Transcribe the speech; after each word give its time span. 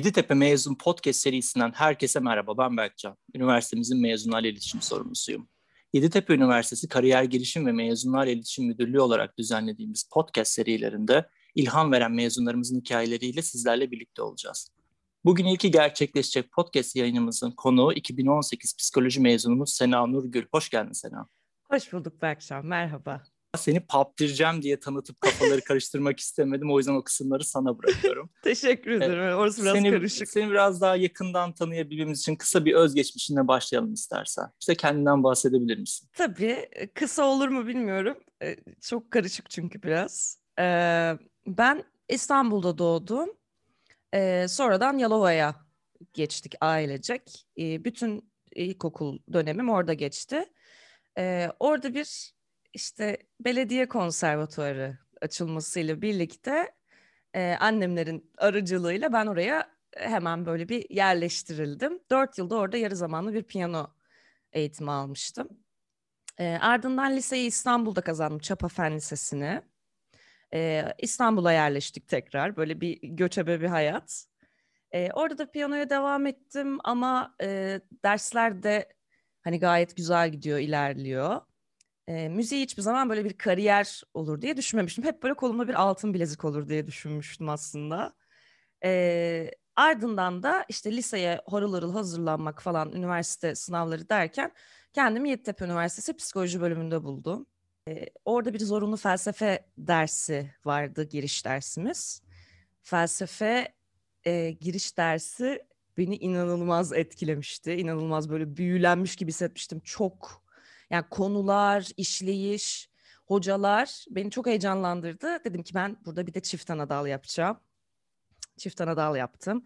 Yeditepe 0.00 0.34
Mezun 0.34 0.74
Podcast 0.74 1.20
serisinden 1.20 1.72
herkese 1.74 2.20
merhaba. 2.20 2.58
Ben 2.58 2.76
Berkcan. 2.76 3.16
Üniversitemizin 3.34 4.00
mezunlarla 4.00 4.48
iletişim 4.48 4.82
sorumlusuyum. 4.82 5.48
Yeditepe 5.92 6.34
Üniversitesi 6.34 6.88
Kariyer 6.88 7.24
Gelişim 7.24 7.66
ve 7.66 7.72
Mezunlarla 7.72 8.30
İletişim 8.30 8.66
Müdürlüğü 8.66 9.00
olarak 9.00 9.38
düzenlediğimiz 9.38 10.08
podcast 10.12 10.52
serilerinde 10.52 11.28
ilham 11.54 11.92
veren 11.92 12.12
mezunlarımızın 12.12 12.80
hikayeleriyle 12.80 13.42
sizlerle 13.42 13.90
birlikte 13.90 14.22
olacağız. 14.22 14.70
Bugün 15.24 15.46
ilki 15.46 15.70
gerçekleşecek 15.70 16.52
podcast 16.52 16.96
yayınımızın 16.96 17.50
konuğu 17.50 17.92
2018 17.92 18.76
psikoloji 18.76 19.20
mezunumuz 19.20 19.74
Sena 19.74 20.06
Nurgül. 20.06 20.46
Hoş 20.52 20.70
geldin 20.70 20.92
Sena. 20.92 21.26
Hoş 21.70 21.92
bulduk 21.92 22.22
Berkcan, 22.22 22.66
merhaba. 22.66 23.22
Seni 23.56 23.80
paptireceğim 23.80 24.62
diye 24.62 24.80
tanıtıp 24.80 25.20
kafaları 25.20 25.60
karıştırmak 25.64 26.20
istemedim. 26.20 26.72
O 26.72 26.78
yüzden 26.78 26.94
o 26.94 27.04
kısımları 27.04 27.44
sana 27.44 27.78
bırakıyorum. 27.78 28.30
Teşekkür 28.42 28.90
ederim. 28.90 29.20
Evet, 29.20 29.34
Orası 29.34 29.62
biraz 29.62 29.74
seni, 29.74 29.90
karışık. 29.90 30.28
Seni 30.28 30.50
biraz 30.50 30.80
daha 30.80 30.96
yakından 30.96 31.52
tanıyabilmemiz 31.52 32.18
için 32.20 32.36
kısa 32.36 32.64
bir 32.64 32.74
özgeçmişinle 32.74 33.48
başlayalım 33.48 33.92
istersen. 33.92 34.44
İşte 34.60 34.74
kendinden 34.74 35.24
bahsedebilir 35.24 35.78
misin? 35.78 36.08
Tabii. 36.12 36.68
Kısa 36.94 37.24
olur 37.24 37.48
mu 37.48 37.66
bilmiyorum. 37.66 38.18
Çok 38.80 39.10
karışık 39.10 39.50
çünkü 39.50 39.82
biraz. 39.82 40.40
Ben 41.46 41.84
İstanbul'da 42.08 42.78
doğdum. 42.78 43.28
Sonradan 44.48 44.98
Yalova'ya 44.98 45.54
geçtik 46.12 46.54
ailecek. 46.60 47.46
Bütün 47.56 48.32
ilkokul 48.54 49.18
dönemim 49.32 49.70
orada 49.70 49.92
geçti. 49.94 50.44
Orada 51.60 51.94
bir 51.94 52.32
işte 52.74 53.18
belediye 53.40 53.88
konservatuarı 53.88 54.98
açılmasıyla 55.20 56.02
birlikte 56.02 56.72
e, 57.34 57.56
annemlerin 57.60 58.30
aracılığıyla 58.38 59.12
ben 59.12 59.26
oraya 59.26 59.70
hemen 59.96 60.46
böyle 60.46 60.68
bir 60.68 60.90
yerleştirildim. 60.90 62.00
Dört 62.10 62.38
yılda 62.38 62.56
orada 62.56 62.76
yarı 62.76 62.96
zamanlı 62.96 63.34
bir 63.34 63.42
piyano 63.42 63.90
eğitimi 64.52 64.90
almıştım. 64.90 65.48
E, 66.38 66.58
ardından 66.60 67.16
liseyi 67.16 67.46
İstanbul'da 67.46 68.00
kazandım, 68.00 68.38
Çapa 68.38 68.68
Fen 68.68 68.96
Lisesi'ni. 68.96 69.62
E, 70.54 70.84
İstanbul'a 70.98 71.52
yerleştik 71.52 72.08
tekrar, 72.08 72.56
böyle 72.56 72.80
bir 72.80 72.98
göçebe 73.02 73.60
bir 73.60 73.66
hayat. 73.66 74.26
E, 74.92 75.10
orada 75.12 75.38
da 75.38 75.50
piyanoya 75.50 75.90
devam 75.90 76.26
ettim 76.26 76.78
ama 76.84 77.34
e, 77.42 77.80
dersler 78.04 78.62
de 78.62 78.88
hani 79.42 79.60
gayet 79.60 79.96
güzel 79.96 80.32
gidiyor, 80.32 80.58
ilerliyor 80.58 81.40
e, 82.10 82.28
müziği 82.28 82.62
hiçbir 82.62 82.82
zaman 82.82 83.10
böyle 83.10 83.24
bir 83.24 83.38
kariyer 83.38 84.02
olur 84.14 84.42
diye 84.42 84.56
düşünmemiştim. 84.56 85.04
Hep 85.04 85.22
böyle 85.22 85.34
kolumda 85.34 85.68
bir 85.68 85.74
altın 85.74 86.14
bilezik 86.14 86.44
olur 86.44 86.68
diye 86.68 86.86
düşünmüştüm 86.86 87.48
aslında. 87.48 88.14
E, 88.84 89.50
ardından 89.76 90.42
da 90.42 90.64
işte 90.68 90.92
liseye 90.96 91.40
horul 91.46 91.72
horul 91.72 91.92
hazırlanmak 91.92 92.62
falan, 92.62 92.92
üniversite 92.92 93.54
sınavları 93.54 94.08
derken 94.08 94.52
kendimi 94.92 95.30
Yeditepe 95.30 95.64
Üniversitesi 95.64 96.16
Psikoloji 96.16 96.60
bölümünde 96.60 97.04
buldum. 97.04 97.46
E, 97.88 98.06
orada 98.24 98.54
bir 98.54 98.60
zorunlu 98.60 98.96
felsefe 98.96 99.66
dersi 99.78 100.50
vardı, 100.64 101.04
giriş 101.04 101.44
dersimiz. 101.44 102.22
Felsefe 102.82 103.74
e, 104.24 104.50
giriş 104.50 104.96
dersi 104.96 105.66
beni 105.98 106.16
inanılmaz 106.16 106.92
etkilemişti. 106.92 107.72
İnanılmaz 107.72 108.30
böyle 108.30 108.56
büyülenmiş 108.56 109.16
gibi 109.16 109.28
hissetmiştim. 109.30 109.80
Çok 109.80 110.39
yani 110.90 111.04
konular, 111.10 111.88
işleyiş, 111.96 112.90
hocalar 113.26 114.04
beni 114.10 114.30
çok 114.30 114.46
heyecanlandırdı. 114.46 115.44
Dedim 115.44 115.62
ki 115.62 115.74
ben 115.74 115.96
burada 116.04 116.26
bir 116.26 116.34
de 116.34 116.40
çift 116.40 116.70
anadal 116.70 117.06
yapacağım. 117.06 117.60
Çift 118.58 118.80
anadal 118.80 119.16
yaptım 119.16 119.64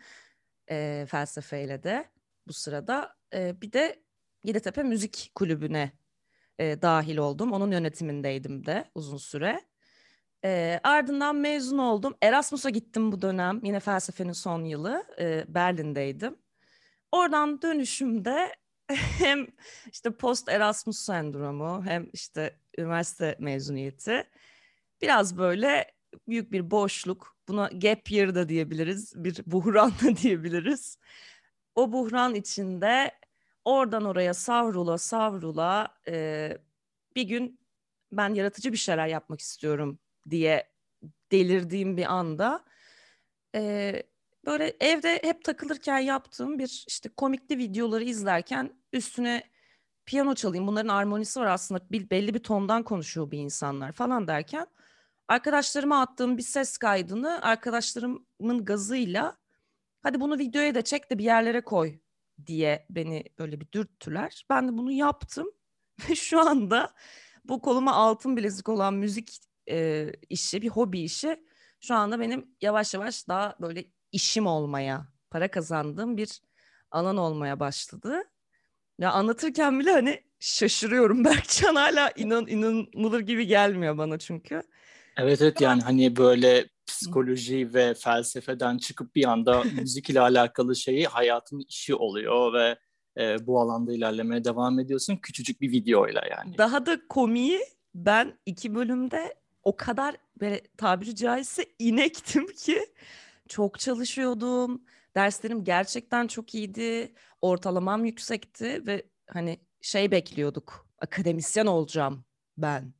e, 0.70 1.06
felsefeyle 1.08 1.82
de 1.82 2.10
bu 2.46 2.52
sırada. 2.52 3.14
E, 3.34 3.60
bir 3.62 3.72
de 3.72 4.04
Yeditepe 4.44 4.82
Müzik 4.82 5.30
Kulübü'ne 5.34 5.92
e, 6.58 6.82
dahil 6.82 7.16
oldum. 7.16 7.52
Onun 7.52 7.70
yönetimindeydim 7.70 8.66
de 8.66 8.90
uzun 8.94 9.16
süre. 9.16 9.60
E, 10.44 10.80
ardından 10.82 11.36
mezun 11.36 11.78
oldum. 11.78 12.14
Erasmus'a 12.22 12.70
gittim 12.70 13.12
bu 13.12 13.22
dönem. 13.22 13.60
Yine 13.62 13.80
felsefenin 13.80 14.32
son 14.32 14.64
yılı. 14.64 15.04
E, 15.20 15.44
Berlin'deydim. 15.48 16.36
Oradan 17.12 17.62
dönüşümde 17.62 18.56
hem 19.18 19.46
işte 19.92 20.10
post 20.10 20.48
Erasmus 20.48 20.98
sendromu 20.98 21.84
hem 21.84 22.10
işte 22.12 22.58
üniversite 22.78 23.36
mezuniyeti. 23.38 24.24
Biraz 25.02 25.38
böyle 25.38 25.92
büyük 26.28 26.52
bir 26.52 26.70
boşluk 26.70 27.36
buna 27.48 27.68
gap 27.68 28.10
year 28.10 28.34
da 28.34 28.48
diyebiliriz 28.48 29.24
bir 29.24 29.42
buhran 29.46 29.92
da 30.02 30.16
diyebiliriz. 30.22 30.98
O 31.74 31.92
buhran 31.92 32.34
içinde 32.34 33.12
oradan 33.64 34.04
oraya 34.04 34.34
savrula 34.34 34.98
savrula 34.98 35.88
e, 36.08 36.58
bir 37.16 37.22
gün 37.22 37.60
ben 38.12 38.34
yaratıcı 38.34 38.72
bir 38.72 38.76
şeyler 38.78 39.06
yapmak 39.06 39.40
istiyorum 39.40 39.98
diye 40.30 40.68
delirdiğim 41.32 41.96
bir 41.96 42.12
anda 42.12 42.64
e, 43.54 44.02
böyle 44.46 44.76
evde 44.80 45.20
hep 45.22 45.44
takılırken 45.44 45.98
yaptığım 45.98 46.58
bir 46.58 46.84
işte 46.88 47.08
komikli 47.08 47.58
videoları 47.58 48.04
izlerken 48.04 48.70
üstüne 48.92 49.42
piyano 50.06 50.34
çalayım. 50.34 50.66
Bunların 50.66 50.88
armonisi 50.88 51.40
var 51.40 51.46
aslında. 51.46 51.80
Bir, 51.90 52.10
belli 52.10 52.34
bir 52.34 52.42
tondan 52.42 52.82
konuşuyor 52.82 53.30
bir 53.30 53.38
insanlar 53.38 53.92
falan 53.92 54.28
derken 54.28 54.66
arkadaşlarıma 55.28 56.00
attığım 56.00 56.38
bir 56.38 56.42
ses 56.42 56.78
kaydını 56.78 57.42
arkadaşlarımın 57.42 58.64
gazıyla 58.64 59.36
hadi 60.02 60.20
bunu 60.20 60.38
videoya 60.38 60.74
da 60.74 60.82
çek 60.82 61.10
de 61.10 61.18
bir 61.18 61.24
yerlere 61.24 61.60
koy 61.60 61.98
diye 62.46 62.86
beni 62.90 63.24
böyle 63.38 63.60
bir 63.60 63.72
dürttüler. 63.72 64.46
Ben 64.50 64.68
de 64.68 64.78
bunu 64.78 64.92
yaptım 64.92 65.50
ve 66.10 66.14
şu 66.14 66.40
anda 66.40 66.94
bu 67.44 67.60
koluma 67.60 67.92
altın 67.92 68.36
bilezik 68.36 68.68
olan 68.68 68.94
müzik 68.94 69.40
e, 69.70 70.10
işi, 70.28 70.62
bir 70.62 70.68
hobi 70.68 71.00
işi 71.00 71.44
şu 71.80 71.94
anda 71.94 72.20
benim 72.20 72.56
yavaş 72.60 72.94
yavaş 72.94 73.28
daha 73.28 73.56
böyle 73.60 73.84
işim 74.14 74.46
olmaya, 74.46 75.06
para 75.30 75.50
kazandığım 75.50 76.16
bir 76.16 76.40
alan 76.90 77.16
olmaya 77.16 77.60
başladı. 77.60 78.22
Ya 78.98 79.12
anlatırken 79.12 79.80
bile 79.80 79.92
hani 79.92 80.20
şaşırıyorum. 80.38 81.24
Berkcan 81.24 81.74
hala 81.74 82.10
inan 82.16 82.46
inanılır 82.46 83.20
gibi 83.20 83.46
gelmiyor 83.46 83.98
bana 83.98 84.18
çünkü. 84.18 84.62
Evet 85.16 85.42
evet 85.42 85.60
yani 85.60 85.82
hani 85.82 86.16
böyle 86.16 86.68
psikoloji 86.86 87.74
ve 87.74 87.94
felsefeden 87.94 88.78
çıkıp 88.78 89.14
bir 89.14 89.24
anda 89.24 89.64
müzik 89.64 90.10
ile 90.10 90.20
alakalı 90.20 90.76
şeyi 90.76 91.06
hayatın 91.06 91.64
işi 91.68 91.94
oluyor 91.94 92.52
ve 92.52 92.78
e, 93.18 93.46
bu 93.46 93.60
alanda 93.60 93.92
ilerlemeye 93.92 94.44
devam 94.44 94.78
ediyorsun 94.78 95.16
küçücük 95.16 95.60
bir 95.60 95.70
videoyla 95.70 96.22
yani. 96.30 96.58
Daha 96.58 96.86
da 96.86 97.00
komiği 97.08 97.60
ben 97.94 98.38
iki 98.46 98.74
bölümde 98.74 99.34
o 99.62 99.76
kadar 99.76 100.16
böyle 100.40 100.62
tabiri 100.76 101.16
caizse 101.16 101.66
inektim 101.78 102.46
ki 102.46 102.86
çok 103.54 103.78
çalışıyordum. 103.78 104.82
Derslerim 105.16 105.64
gerçekten 105.64 106.26
çok 106.26 106.54
iyiydi. 106.54 107.14
Ortalamam 107.40 108.04
yüksekti 108.04 108.86
ve 108.86 109.06
hani 109.26 109.60
şey 109.80 110.10
bekliyorduk. 110.10 110.86
Akademisyen 110.98 111.66
olacağım 111.66 112.24
ben. 112.56 112.94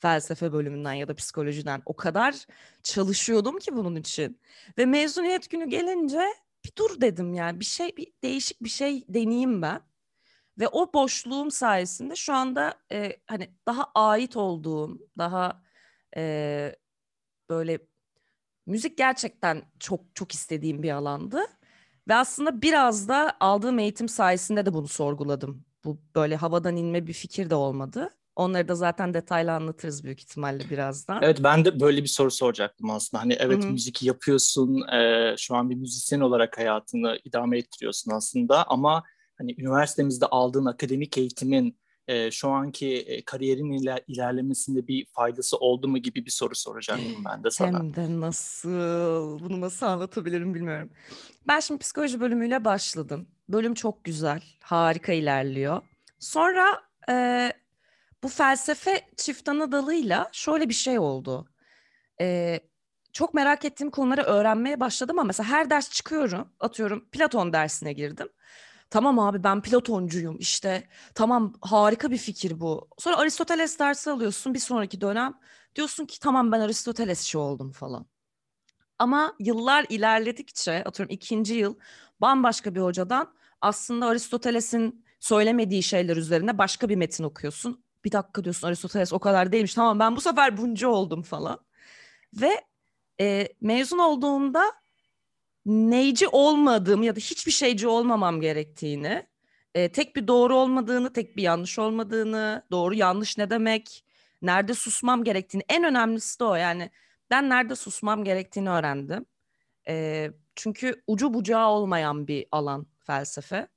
Felsefe 0.00 0.52
bölümünden 0.52 0.92
ya 0.92 1.08
da 1.08 1.14
psikolojiden. 1.14 1.82
O 1.86 1.96
kadar 1.96 2.46
çalışıyordum 2.82 3.58
ki 3.58 3.76
bunun 3.76 3.96
için. 3.96 4.40
Ve 4.78 4.86
mezuniyet 4.86 5.50
günü 5.50 5.68
gelince 5.68 6.22
bir 6.64 6.72
dur 6.78 7.00
dedim 7.00 7.34
yani. 7.34 7.60
Bir 7.60 7.64
şey, 7.64 7.96
bir 7.96 8.12
değişik 8.22 8.62
bir 8.62 8.68
şey 8.68 9.04
deneyeyim 9.08 9.62
ben. 9.62 9.80
Ve 10.58 10.68
o 10.68 10.92
boşluğum 10.92 11.50
sayesinde 11.50 12.16
şu 12.16 12.34
anda 12.34 12.74
e, 12.92 13.16
hani 13.26 13.50
daha 13.66 13.90
ait 13.94 14.36
olduğum, 14.36 14.98
daha 15.18 15.62
e, 16.16 16.76
böyle 17.50 17.91
müzik 18.66 18.98
gerçekten 18.98 19.62
çok 19.78 20.00
çok 20.14 20.32
istediğim 20.32 20.82
bir 20.82 20.90
alandı. 20.90 21.40
Ve 22.08 22.14
aslında 22.14 22.62
biraz 22.62 23.08
da 23.08 23.36
aldığım 23.40 23.78
eğitim 23.78 24.08
sayesinde 24.08 24.66
de 24.66 24.74
bunu 24.74 24.88
sorguladım. 24.88 25.64
Bu 25.84 25.98
böyle 26.14 26.36
havadan 26.36 26.76
inme 26.76 27.06
bir 27.06 27.12
fikir 27.12 27.50
de 27.50 27.54
olmadı. 27.54 28.10
Onları 28.36 28.68
da 28.68 28.74
zaten 28.74 29.14
detaylı 29.14 29.52
anlatırız 29.52 30.04
büyük 30.04 30.20
ihtimalle 30.20 30.70
birazdan. 30.70 31.22
Evet 31.22 31.38
ben 31.42 31.64
de 31.64 31.80
böyle 31.80 32.02
bir 32.02 32.08
soru 32.08 32.30
soracaktım 32.30 32.90
aslında. 32.90 33.22
Hani 33.22 33.32
evet 33.32 33.64
Hı-hı. 33.64 33.72
müzik 33.72 34.02
yapıyorsun, 34.02 34.88
e, 34.88 35.34
şu 35.38 35.56
an 35.56 35.70
bir 35.70 35.74
müzisyen 35.74 36.20
olarak 36.20 36.58
hayatını 36.58 37.18
idame 37.24 37.58
ettiriyorsun 37.58 38.12
aslında. 38.12 38.68
Ama 38.68 39.02
hani 39.38 39.54
üniversitemizde 39.58 40.26
aldığın 40.26 40.66
akademik 40.66 41.18
eğitimin 41.18 41.78
e, 42.12 42.30
şu 42.30 42.48
anki 42.48 42.96
e, 42.96 43.24
kariyerin 43.24 43.72
iler, 43.72 44.00
ilerlemesinde 44.08 44.88
bir 44.88 45.06
faydası 45.06 45.56
oldu 45.56 45.88
mu 45.88 45.98
gibi 45.98 46.26
bir 46.26 46.30
soru 46.30 46.54
soracaktım 46.54 47.24
ben 47.24 47.44
de 47.44 47.50
sana. 47.50 47.78
Hem 47.78 47.94
de 47.94 48.20
nasıl, 48.20 49.40
bunu 49.40 49.60
nasıl 49.60 49.86
anlatabilirim 49.86 50.54
bilmiyorum. 50.54 50.90
Ben 51.48 51.60
şimdi 51.60 51.78
psikoloji 51.78 52.20
bölümüyle 52.20 52.64
başladım. 52.64 53.28
Bölüm 53.48 53.74
çok 53.74 54.04
güzel, 54.04 54.42
harika 54.60 55.12
ilerliyor. 55.12 55.82
Sonra 56.18 56.82
e, 57.08 57.52
bu 58.22 58.28
felsefe 58.28 59.00
çift 59.16 59.48
ana 59.48 59.72
dalıyla 59.72 60.28
şöyle 60.32 60.68
bir 60.68 60.74
şey 60.74 60.98
oldu. 60.98 61.48
E, 62.20 62.60
çok 63.12 63.34
merak 63.34 63.64
ettiğim 63.64 63.90
konuları 63.90 64.22
öğrenmeye 64.22 64.80
başladım 64.80 65.18
ama 65.18 65.26
mesela 65.26 65.48
her 65.48 65.70
ders 65.70 65.90
çıkıyorum. 65.90 66.48
Atıyorum 66.60 67.08
Platon 67.12 67.52
dersine 67.52 67.92
girdim. 67.92 68.28
Tamam 68.92 69.18
abi 69.18 69.44
ben 69.44 69.62
Platoncuyum 69.62 70.36
işte. 70.38 70.88
Tamam 71.14 71.54
harika 71.60 72.10
bir 72.10 72.18
fikir 72.18 72.60
bu. 72.60 72.88
Sonra 72.98 73.16
Aristoteles 73.16 73.78
dersi 73.78 74.10
alıyorsun 74.10 74.54
bir 74.54 74.58
sonraki 74.58 75.00
dönem. 75.00 75.34
Diyorsun 75.76 76.06
ki 76.06 76.20
tamam 76.20 76.52
ben 76.52 76.60
Aristotelesçi 76.60 77.38
oldum 77.38 77.72
falan. 77.72 78.06
Ama 78.98 79.34
yıllar 79.38 79.86
ilerledikçe 79.88 80.84
atıyorum 80.84 81.14
ikinci 81.14 81.54
yıl 81.54 81.74
bambaşka 82.20 82.74
bir 82.74 82.80
hocadan 82.80 83.34
aslında 83.60 84.06
Aristoteles'in 84.06 85.04
söylemediği 85.20 85.82
şeyler 85.82 86.16
üzerine 86.16 86.58
başka 86.58 86.88
bir 86.88 86.96
metin 86.96 87.24
okuyorsun. 87.24 87.84
Bir 88.04 88.12
dakika 88.12 88.44
diyorsun 88.44 88.68
Aristoteles 88.68 89.12
o 89.12 89.18
kadar 89.18 89.52
değilmiş. 89.52 89.74
Tamam 89.74 89.98
ben 89.98 90.16
bu 90.16 90.20
sefer 90.20 90.56
buncu 90.56 90.88
oldum 90.88 91.22
falan. 91.22 91.58
Ve 92.34 92.64
e, 93.20 93.48
mezun 93.60 93.98
olduğumda 93.98 94.81
neyci 95.66 96.28
olmadığım 96.28 97.02
ya 97.02 97.16
da 97.16 97.20
hiçbir 97.20 97.52
şeyci 97.52 97.88
olmamam 97.88 98.40
gerektiğini, 98.40 99.26
e, 99.74 99.92
tek 99.92 100.16
bir 100.16 100.28
doğru 100.28 100.56
olmadığını, 100.56 101.12
tek 101.12 101.36
bir 101.36 101.42
yanlış 101.42 101.78
olmadığını, 101.78 102.66
doğru 102.70 102.94
yanlış 102.94 103.38
ne 103.38 103.50
demek, 103.50 104.04
nerede 104.42 104.74
susmam 104.74 105.24
gerektiğini, 105.24 105.62
en 105.68 105.84
önemlisi 105.84 106.40
de 106.40 106.44
o 106.44 106.54
yani 106.54 106.90
ben 107.30 107.48
nerede 107.48 107.76
susmam 107.76 108.24
gerektiğini 108.24 108.70
öğrendim. 108.70 109.26
E, 109.88 110.30
çünkü 110.56 111.02
ucu 111.06 111.34
bucağı 111.34 111.68
olmayan 111.68 112.26
bir 112.28 112.46
alan 112.52 112.86
felsefe. 113.00 113.68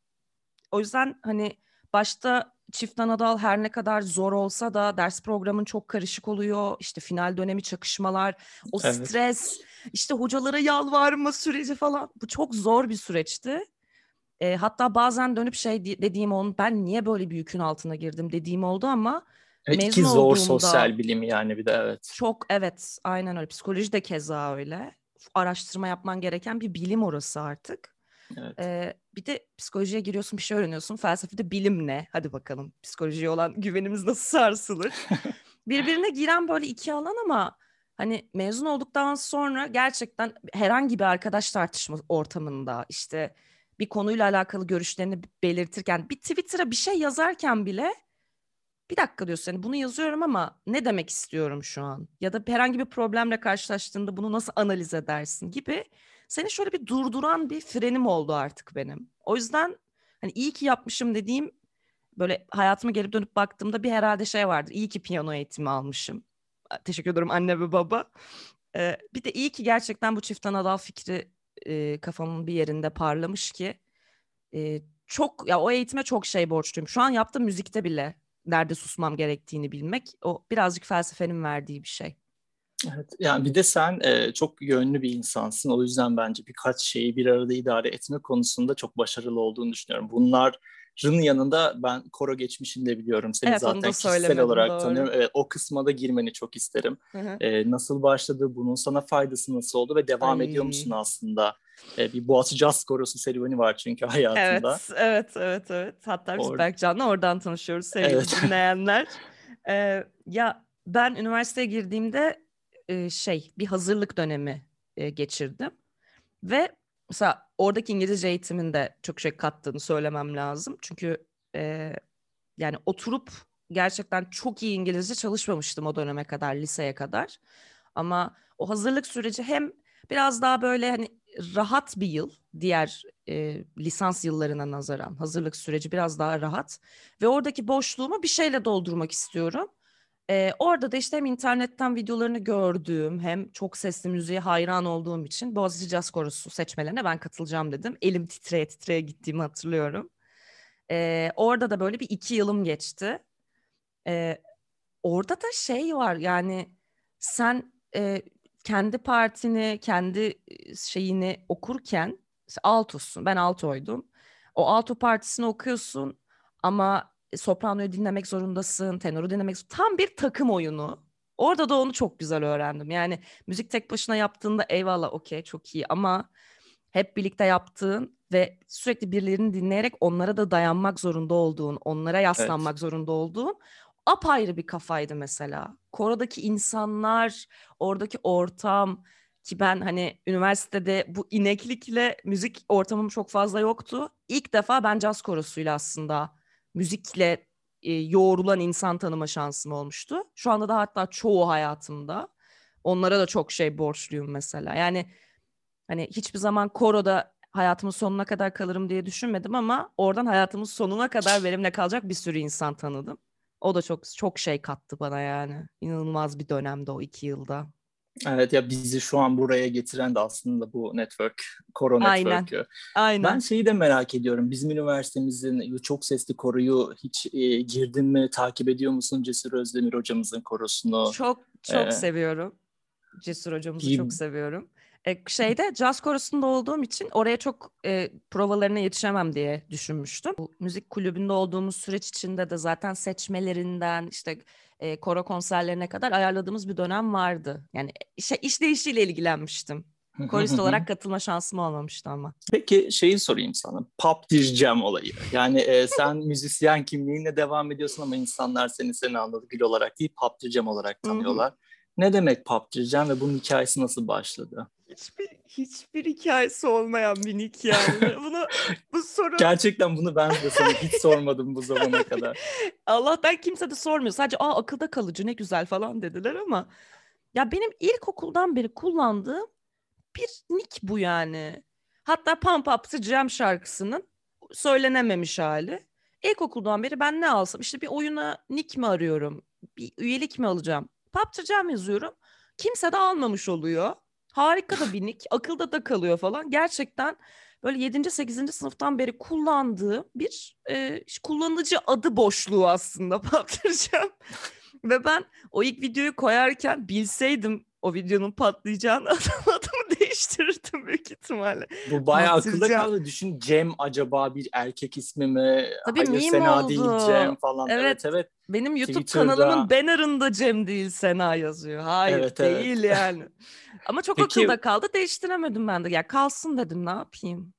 O 0.71 0.79
yüzden 0.79 1.19
hani 1.23 1.57
başta 1.93 2.54
çift 2.71 2.99
anadal 2.99 3.37
her 3.37 3.63
ne 3.63 3.69
kadar 3.69 4.01
zor 4.01 4.31
olsa 4.31 4.73
da 4.73 4.97
ders 4.97 5.21
programın 5.21 5.65
çok 5.65 5.87
karışık 5.87 6.27
oluyor. 6.27 6.77
İşte 6.79 7.01
final 7.01 7.37
dönemi 7.37 7.63
çakışmalar, 7.63 8.35
o 8.71 8.79
evet. 8.83 8.95
stres, 8.95 9.61
işte 9.93 10.13
hocalara 10.13 10.59
yalvarma 10.59 11.31
süreci 11.31 11.75
falan. 11.75 12.09
Bu 12.21 12.27
çok 12.27 12.55
zor 12.55 12.89
bir 12.89 12.95
süreçti. 12.95 13.65
E, 14.39 14.55
hatta 14.55 14.95
bazen 14.95 15.35
dönüp 15.35 15.55
şey 15.55 15.85
dediğim 15.85 16.31
onun 16.31 16.57
ben 16.57 16.85
niye 16.85 17.05
böyle 17.05 17.29
bir 17.29 17.35
yükün 17.35 17.59
altına 17.59 17.95
girdim 17.95 18.31
dediğim 18.31 18.63
oldu 18.63 18.87
ama 18.87 19.25
evet, 19.65 19.77
mezun 19.77 19.89
iki 19.89 20.01
zor 20.01 20.35
sosyal 20.35 20.97
bilim 20.97 21.23
yani 21.23 21.57
bir 21.57 21.65
de 21.65 21.71
evet. 21.71 22.11
Çok 22.15 22.45
evet 22.49 22.97
aynen 23.03 23.37
öyle. 23.37 23.47
Psikoloji 23.47 23.91
de 23.91 24.01
keza 24.01 24.55
öyle. 24.55 24.95
Araştırma 25.35 25.87
yapman 25.87 26.21
gereken 26.21 26.61
bir 26.61 26.73
bilim 26.73 27.03
orası 27.03 27.41
artık. 27.41 27.94
Evet. 28.37 28.59
Ee, 28.59 28.93
bir 29.15 29.25
de 29.25 29.45
psikolojiye 29.57 30.01
giriyorsun 30.01 30.37
bir 30.37 30.43
şey 30.43 30.57
öğreniyorsun. 30.57 30.95
Felsefede 30.95 31.51
bilim 31.51 31.87
ne? 31.87 32.07
Hadi 32.11 32.33
bakalım 32.33 32.73
psikolojiye 32.83 33.29
olan 33.29 33.53
güvenimiz 33.61 34.03
nasıl 34.03 34.39
sarsılır? 34.39 34.93
Birbirine 35.67 36.09
giren 36.09 36.47
böyle 36.47 36.67
iki 36.67 36.93
alan 36.93 37.15
ama 37.23 37.57
hani 37.95 38.29
mezun 38.33 38.65
olduktan 38.65 39.15
sonra 39.15 39.67
gerçekten 39.67 40.33
herhangi 40.53 40.99
bir 40.99 41.03
arkadaş 41.03 41.51
tartışma 41.51 41.97
ortamında 42.09 42.85
işte 42.89 43.35
bir 43.79 43.89
konuyla 43.89 44.29
alakalı 44.29 44.67
görüşlerini 44.67 45.19
belirtirken 45.43 46.09
bir 46.09 46.15
Twitter'a 46.15 46.71
bir 46.71 46.75
şey 46.75 46.99
yazarken 46.99 47.65
bile 47.65 47.93
bir 48.89 48.97
dakika 48.97 49.27
diyorsun 49.27 49.51
hani 49.51 49.63
bunu 49.63 49.75
yazıyorum 49.75 50.23
ama 50.23 50.59
ne 50.67 50.85
demek 50.85 51.09
istiyorum 51.09 51.63
şu 51.63 51.83
an? 51.83 52.07
Ya 52.21 52.33
da 52.33 52.43
herhangi 52.47 52.79
bir 52.79 52.85
problemle 52.85 53.39
karşılaştığında 53.39 54.17
bunu 54.17 54.31
nasıl 54.31 54.53
analiz 54.55 54.93
edersin 54.93 55.51
gibi 55.51 55.85
seni 56.35 56.51
şöyle 56.51 56.71
bir 56.71 56.87
durduran 56.87 57.49
bir 57.49 57.61
frenim 57.61 58.07
oldu 58.07 58.33
artık 58.33 58.75
benim. 58.75 59.09
O 59.25 59.35
yüzden 59.35 59.77
hani 60.21 60.31
iyi 60.31 60.53
ki 60.53 60.65
yapmışım 60.65 61.15
dediğim 61.15 61.51
böyle 62.17 62.45
hayatıma 62.51 62.91
gelip 62.91 63.13
dönüp 63.13 63.35
baktığımda 63.35 63.83
bir 63.83 63.91
herhalde 63.91 64.25
şey 64.25 64.47
vardır. 64.47 64.71
İyi 64.71 64.89
ki 64.89 65.01
piyano 65.01 65.33
eğitimi 65.33 65.69
almışım. 65.69 66.23
Teşekkür 66.85 67.11
ederim 67.11 67.31
anne 67.31 67.59
ve 67.59 67.71
baba. 67.71 68.11
Ee, 68.75 68.97
bir 69.13 69.23
de 69.23 69.31
iyi 69.31 69.49
ki 69.49 69.63
gerçekten 69.63 70.15
bu 70.15 70.21
çift 70.21 70.45
anadal 70.45 70.77
fikri 70.77 71.31
e, 71.65 71.99
kafamın 72.01 72.47
bir 72.47 72.53
yerinde 72.53 72.89
parlamış 72.89 73.51
ki 73.51 73.79
e, 74.53 74.81
çok 75.07 75.49
ya 75.49 75.59
o 75.59 75.71
eğitime 75.71 76.03
çok 76.03 76.25
şey 76.25 76.49
borçluyum. 76.49 76.87
Şu 76.87 77.01
an 77.01 77.09
yaptığım 77.09 77.43
müzikte 77.43 77.83
bile 77.83 78.15
nerede 78.45 78.75
susmam 78.75 79.17
gerektiğini 79.17 79.71
bilmek 79.71 80.13
o 80.23 80.45
birazcık 80.51 80.85
felsefenin 80.85 81.43
verdiği 81.43 81.83
bir 81.83 81.87
şey. 81.87 82.15
Evet, 82.93 83.09
yani 83.19 83.45
bir 83.45 83.55
de 83.55 83.63
sen 83.63 83.99
e, 84.03 84.33
çok 84.33 84.61
yönlü 84.61 85.01
bir 85.01 85.13
insansın. 85.13 85.69
O 85.69 85.81
yüzden 85.81 86.17
bence 86.17 86.43
birkaç 86.47 86.81
şeyi 86.81 87.15
bir 87.15 87.25
arada 87.25 87.53
idare 87.53 87.87
etme 87.87 88.17
konusunda 88.17 88.75
çok 88.75 88.97
başarılı 88.97 89.39
olduğunu 89.39 89.71
düşünüyorum. 89.71 90.09
Bunların 90.11 90.59
yanında 91.03 91.73
ben 91.83 92.09
koro 92.09 92.37
geçmişini 92.37 92.85
de 92.85 92.97
biliyorum. 92.97 93.33
Seni 93.33 93.49
evet, 93.49 93.61
zaten 93.61 93.91
kişisel 93.91 94.39
olarak 94.39 94.69
doğru. 94.69 94.79
tanıyorum. 94.79 95.11
Evet, 95.15 95.29
o 95.33 95.49
kısma 95.49 95.85
da 95.85 95.91
girmeni 95.91 96.33
çok 96.33 96.55
isterim. 96.55 96.97
E, 97.39 97.71
nasıl 97.71 98.01
başladı, 98.01 98.55
bunun 98.55 98.75
sana 98.75 99.01
faydası 99.01 99.55
nasıl 99.55 99.79
oldu 99.79 99.95
ve 99.95 100.07
devam 100.07 100.39
Ay. 100.39 100.45
ediyor 100.45 100.65
musun 100.65 100.91
aslında? 100.91 101.55
E, 101.97 102.13
bir 102.13 102.27
Boğaziçi 102.27 102.57
Jazz 102.57 102.83
Korosu 102.83 103.19
serüveni 103.19 103.57
var 103.57 103.77
çünkü 103.77 104.05
hayatında. 104.05 104.77
Evet, 104.95 104.97
evet, 104.97 105.31
evet. 105.35 105.71
evet. 105.71 105.95
Hatta 106.05 106.37
biz 106.37 106.45
Or- 106.45 106.57
Berkcan'la 106.57 107.07
oradan 107.07 107.39
tanışıyoruz 107.39 107.87
sevgili 107.87 108.13
evet. 108.13 108.35
dinleyenler. 108.43 109.07
ee, 109.69 110.03
ya 110.27 110.65
ben 110.87 111.15
üniversiteye 111.15 111.67
girdiğimde 111.67 112.44
şey 113.09 113.53
bir 113.57 113.65
hazırlık 113.65 114.17
dönemi 114.17 114.65
geçirdim. 115.13 115.71
Ve 116.43 116.75
mesela 117.09 117.49
oradaki 117.57 117.93
İngilizce 117.93 118.27
eğitiminde 118.27 118.95
çok 119.01 119.19
şey 119.19 119.37
kattığını 119.37 119.79
söylemem 119.79 120.35
lazım. 120.35 120.77
Çünkü 120.81 121.25
e, 121.55 121.93
yani 122.57 122.77
oturup 122.85 123.31
gerçekten 123.71 124.25
çok 124.25 124.63
iyi 124.63 124.75
İngilizce 124.75 125.15
çalışmamıştım 125.15 125.85
o 125.85 125.95
döneme 125.95 126.23
kadar, 126.23 126.55
liseye 126.55 126.95
kadar. 126.95 127.39
Ama 127.95 128.35
o 128.57 128.69
hazırlık 128.69 129.07
süreci 129.07 129.43
hem 129.43 129.71
biraz 130.09 130.41
daha 130.41 130.61
böyle 130.61 130.91
hani 130.91 131.07
rahat 131.55 131.97
bir 131.97 132.07
yıl 132.07 132.31
diğer 132.59 133.03
e, 133.29 133.63
lisans 133.77 134.25
yıllarına 134.25 134.71
nazaran 134.71 135.15
hazırlık 135.15 135.55
süreci 135.55 135.91
biraz 135.91 136.19
daha 136.19 136.41
rahat 136.41 136.79
ve 137.21 137.27
oradaki 137.27 137.67
boşluğumu 137.67 138.23
bir 138.23 138.27
şeyle 138.27 138.65
doldurmak 138.65 139.11
istiyorum. 139.11 139.69
Ee, 140.29 140.53
orada 140.59 140.91
da 140.91 140.97
işte 140.97 141.17
hem 141.17 141.25
internetten 141.25 141.95
videolarını 141.95 142.39
gördüğüm 142.39 143.19
hem 143.19 143.51
çok 143.51 143.77
sesli 143.77 144.09
müziğe 144.09 144.39
hayran 144.39 144.85
olduğum 144.85 145.25
için 145.25 145.55
Boğaziçi 145.55 145.89
Jazz 145.89 146.09
Korosu 146.09 146.49
seçmelerine 146.49 147.03
ben 147.03 147.17
katılacağım 147.17 147.71
dedim. 147.71 147.97
Elim 148.01 148.27
titreye 148.27 148.67
titreye 148.67 149.01
gittiğimi 149.01 149.41
hatırlıyorum. 149.41 150.09
Ee, 150.91 151.31
orada 151.35 151.69
da 151.69 151.79
böyle 151.79 151.99
bir 151.99 152.07
iki 152.09 152.35
yılım 152.35 152.63
geçti. 152.63 153.19
Ee, 154.07 154.41
orada 155.03 155.35
da 155.35 155.47
şey 155.53 155.95
var 155.95 156.15
yani 156.15 156.69
sen 157.19 157.73
e, 157.95 158.21
kendi 158.63 158.97
partini, 158.97 159.79
kendi 159.81 160.39
şeyini 160.77 161.45
okurken 161.49 162.19
altosun. 162.63 163.25
Ben 163.25 163.37
altoydum. 163.37 164.07
O 164.55 164.67
alto 164.67 164.95
partisini 164.95 165.45
okuyorsun 165.45 166.19
ama 166.63 167.14
sopranoyu 167.37 167.91
dinlemek 167.91 168.27
zorundasın, 168.27 168.99
tenoru 168.99 169.29
dinlemek. 169.29 169.69
Tam 169.69 169.97
bir 169.97 170.15
takım 170.15 170.49
oyunu. 170.51 171.05
Orada 171.37 171.69
da 171.69 171.75
onu 171.75 171.93
çok 171.93 172.19
güzel 172.19 172.43
öğrendim. 172.43 172.91
Yani 172.91 173.19
müzik 173.47 173.71
tek 173.71 173.91
başına 173.91 174.15
yaptığında 174.15 174.65
eyvallah 174.69 175.13
okey 175.13 175.43
çok 175.43 175.75
iyi 175.75 175.85
ama 175.89 176.29
hep 176.91 177.17
birlikte 177.17 177.45
yaptığın 177.45 178.17
ve 178.31 178.59
sürekli 178.67 179.11
birilerini 179.11 179.53
dinleyerek 179.53 179.93
onlara 179.99 180.37
da 180.37 180.51
dayanmak 180.51 180.99
zorunda 180.99 181.33
olduğun, 181.33 181.77
onlara 181.85 182.19
yaslanmak 182.19 182.71
evet. 182.71 182.79
zorunda 182.79 183.11
olduğun 183.11 183.55
apayrı 184.05 184.57
bir 184.57 184.67
kafaydı 184.67 185.15
mesela. 185.15 185.77
Korodaki 185.91 186.41
insanlar, 186.41 187.45
oradaki 187.79 188.17
ortam 188.23 189.03
ki 189.43 189.59
ben 189.59 189.81
hani 189.81 190.21
üniversitede 190.27 191.05
bu 191.07 191.27
ineklikle 191.31 192.17
müzik 192.25 192.65
ortamım 192.69 193.07
çok 193.07 193.29
fazla 193.29 193.59
yoktu. 193.59 194.09
İlk 194.27 194.53
defa 194.53 194.83
ben 194.83 194.99
caz 194.99 195.21
korosuyla 195.21 195.75
aslında 195.75 196.35
müzikle 196.75 197.47
e, 197.81 197.93
yoğrulan 197.93 198.59
insan 198.59 198.97
tanıma 198.97 199.27
şansım 199.27 199.71
olmuştu. 199.71 200.15
Şu 200.35 200.51
anda 200.51 200.69
da 200.69 200.77
hatta 200.77 201.07
çoğu 201.07 201.47
hayatımda 201.49 202.27
onlara 202.83 203.19
da 203.19 203.25
çok 203.25 203.51
şey 203.51 203.77
borçluyum 203.77 204.31
mesela. 204.31 204.75
Yani 204.75 205.11
hani 205.87 206.07
hiçbir 206.11 206.39
zaman 206.39 206.69
koroda 206.69 207.33
hayatımın 207.51 207.91
sonuna 207.91 208.25
kadar 208.25 208.53
kalırım 208.53 208.89
diye 208.89 209.05
düşünmedim 209.05 209.55
ama 209.55 209.93
oradan 209.97 210.25
hayatımın 210.25 210.65
sonuna 210.65 211.09
kadar 211.09 211.43
benimle 211.43 211.71
kalacak 211.71 212.09
bir 212.09 212.13
sürü 212.13 212.39
insan 212.39 212.73
tanıdım. 212.73 213.17
O 213.61 213.75
da 213.75 213.81
çok 213.81 214.03
çok 214.17 214.39
şey 214.39 214.61
kattı 214.61 214.99
bana 214.99 215.19
yani. 215.19 215.67
İnanılmaz 215.81 216.39
bir 216.39 216.49
dönemde 216.49 216.91
o 216.91 217.01
iki 217.01 217.25
yılda. 217.27 217.67
Evet 218.27 218.53
ya 218.53 218.69
bizi 218.69 219.01
şu 219.01 219.19
an 219.19 219.37
buraya 219.37 219.67
getiren 219.67 220.15
de 220.15 220.19
aslında 220.19 220.73
bu 220.73 220.91
network, 220.97 221.43
koro 221.73 221.99
network'ü. 221.99 222.55
Aynen. 222.55 222.65
Aynen. 222.95 223.23
Ben 223.23 223.39
şeyi 223.39 223.65
de 223.65 223.73
merak 223.73 224.15
ediyorum. 224.15 224.51
Bizim 224.51 224.71
üniversitemizin 224.71 225.77
çok 225.77 226.05
sesli 226.05 226.35
koruyu 226.35 226.93
hiç 227.03 227.27
e, 227.33 227.61
girdin 227.61 228.05
mi, 228.05 228.29
takip 228.31 228.69
ediyor 228.69 228.91
musun 228.91 229.23
Cesur 229.23 229.53
Özdemir 229.53 229.93
hocamızın 229.93 230.41
korosunu? 230.41 231.11
Çok 231.13 231.45
çok 231.61 231.87
ee, 231.87 231.91
seviyorum. 231.91 232.55
Cesur 233.21 233.53
hocamızı 233.53 233.89
bir, 233.89 233.97
çok 233.97 234.13
seviyorum. 234.13 234.69
E, 235.07 235.17
şeyde 235.27 235.71
caz 235.75 236.01
korosunda 236.01 236.45
olduğum 236.45 236.83
için 236.83 237.09
oraya 237.11 237.37
çok 237.37 237.71
e, 237.85 238.11
provalarına 238.31 238.79
yetişemem 238.79 239.33
diye 239.33 239.63
düşünmüştüm. 239.69 240.33
Bu 240.37 240.51
müzik 240.59 240.89
kulübünde 240.89 241.33
olduğumuz 241.33 241.75
süreç 241.75 242.07
içinde 242.07 242.49
de 242.49 242.57
zaten 242.57 242.93
seçmelerinden 242.93 244.07
işte 244.11 244.37
e, 244.79 244.99
koro 244.99 245.23
konserlerine 245.23 245.87
kadar 245.87 246.11
ayarladığımız 246.11 246.69
bir 246.69 246.77
dönem 246.77 247.13
vardı. 247.13 247.63
Yani 247.73 247.91
işe, 248.17 248.35
işleyişiyle 248.35 249.03
ilgilenmiştim. 249.03 249.85
Korist 250.29 250.59
olarak 250.59 250.87
katılma 250.87 251.19
şansım 251.19 251.59
olmamıştı 251.59 252.09
ama. 252.09 252.33
Peki 252.51 252.91
şeyi 252.91 253.19
sorayım 253.19 253.53
sana. 253.53 253.79
Pop 253.97 254.29
diyeceğim 254.29 254.83
olayı. 254.83 255.11
Yani 255.31 255.59
e, 255.59 255.87
sen 255.87 256.17
müzisyen 256.27 256.85
kimliğinle 256.85 257.35
devam 257.35 257.71
ediyorsun 257.71 258.03
ama 258.03 258.15
insanlar 258.15 258.67
seni 258.67 258.93
seni 258.93 259.19
anladı 259.19 259.45
gül 259.49 259.61
olarak 259.61 259.99
değil 259.99 260.13
pop 260.21 260.39
diyeceğim 260.39 260.67
olarak 260.67 261.03
tanıyorlar. 261.03 261.53
ne 261.97 262.13
demek 262.13 262.45
pop 262.45 262.71
diyeceğim 262.71 263.09
ve 263.09 263.19
bunun 263.19 263.37
hikayesi 263.37 263.81
nasıl 263.81 264.07
başladı? 264.07 264.67
Hiçbir 264.89 265.27
hiçbir 265.47 266.05
hikayesi 266.05 266.67
olmayan 266.67 267.15
bir 267.15 267.37
nick 267.37 267.67
yani. 267.67 268.15
Bunu 268.23 268.47
bu 268.93 269.03
soru 269.03 269.37
Gerçekten 269.37 269.97
bunu 269.97 270.15
ben 270.15 270.31
de 270.31 270.49
sana 270.49 270.67
hiç 270.69 271.01
sormadım 271.01 271.55
bu 271.55 271.61
zamana 271.61 272.03
kadar. 272.03 272.39
Allah'tan 272.85 273.35
kimse 273.35 273.69
de 273.69 273.75
sormuyor. 273.75 274.13
Sadece 274.13 274.37
aa 274.37 274.57
akılda 274.57 274.91
kalıcı 274.91 275.27
ne 275.27 275.33
güzel 275.33 275.65
falan 275.65 276.01
dediler 276.01 276.35
ama 276.35 276.69
ya 277.33 277.51
benim 277.51 277.69
ilkokuldan 277.79 278.55
beri 278.55 278.73
kullandığım 278.73 279.47
bir 280.15 280.29
nick 280.49 280.79
bu 280.83 280.99
yani. 280.99 281.63
Hatta 282.03 282.39
Pump 282.39 282.67
Up 282.67 282.89
the 282.89 283.01
Jam 283.01 283.29
şarkısının 283.29 284.07
söylenememiş 284.51 285.39
hali. 285.39 285.87
İlkokuldan 286.23 286.83
beri 286.83 286.99
ben 286.99 287.21
ne 287.21 287.29
alsam 287.29 287.61
işte 287.61 287.81
bir 287.81 287.87
oyuna 287.87 288.37
nick 288.49 288.79
mi 288.79 288.87
arıyorum? 288.87 289.45
Bir 289.77 289.91
üyelik 289.97 290.39
mi 290.39 290.47
alacağım? 290.47 290.89
Pop 291.13 291.33
the 291.33 291.45
Jam 291.45 291.69
yazıyorum. 291.69 292.13
Kimse 292.57 292.91
de 292.91 292.97
almamış 292.97 293.49
oluyor. 293.49 293.95
Harika 294.35 294.79
da 294.79 294.93
bir 294.93 295.01
nick. 295.01 295.27
Akılda 295.31 295.71
da 295.71 295.83
kalıyor 295.83 296.17
falan. 296.17 296.49
Gerçekten 296.49 297.15
böyle 297.63 297.83
7. 297.83 298.11
8. 298.11 298.55
sınıftan 298.55 298.99
beri 298.99 299.17
kullandığı 299.17 300.09
bir 300.15 300.57
e, 300.69 301.03
kullanıcı 301.23 301.77
adı 301.87 302.15
boşluğu 302.17 302.67
aslında 302.67 303.21
Jam. 303.63 304.09
Ve 304.83 305.05
ben 305.05 305.25
o 305.51 305.63
ilk 305.63 305.81
videoyu 305.81 306.15
koyarken 306.15 306.87
bilseydim 306.87 307.65
o 307.85 307.93
videonun 307.93 308.31
patlayacağını 308.31 309.09
adımı 309.45 309.99
değiştirirdim 309.99 310.87
büyük 310.87 311.11
ihtimalle. 311.11 311.65
Bu 311.91 312.07
bayağı 312.07 312.35
akılda 312.35 312.67
kaldı. 312.67 313.05
Düşün 313.05 313.39
Cem 313.39 313.71
acaba 313.77 314.35
bir 314.35 314.49
erkek 314.53 314.97
ismi 314.97 315.27
mi? 315.27 315.65
Tabii 315.85 315.99
Hayır 316.05 316.09
meme 316.09 316.29
Sena 316.31 316.59
oldu. 316.63 316.69
değil 316.69 317.05
Cem 317.07 317.35
falan. 317.35 317.69
Evet. 317.69 317.83
Evet 317.85 318.05
evet. 318.05 318.29
Benim 318.49 318.75
YouTube 318.75 318.99
Twitter'da- 318.99 319.35
kanalımın 319.35 319.69
bannerında 319.69 320.31
Cem 320.31 320.67
değil 320.67 320.89
Sena 320.89 321.35
yazıyor. 321.35 321.83
Hayır 321.83 322.17
Evet, 322.17 322.39
evet. 322.39 322.63
değil 322.63 322.83
yani. 322.83 323.23
Ama 323.85 324.01
çok 324.01 324.17
Peki- 324.17 324.39
akılda 324.39 324.61
kaldı 324.61 324.87
değiştiremedim 324.93 325.67
ben 325.67 325.83
de. 325.85 325.89
Ya 325.89 326.07
kalsın 326.07 326.57
dedim 326.57 326.85
ne 326.85 326.89
yapayım. 326.89 327.53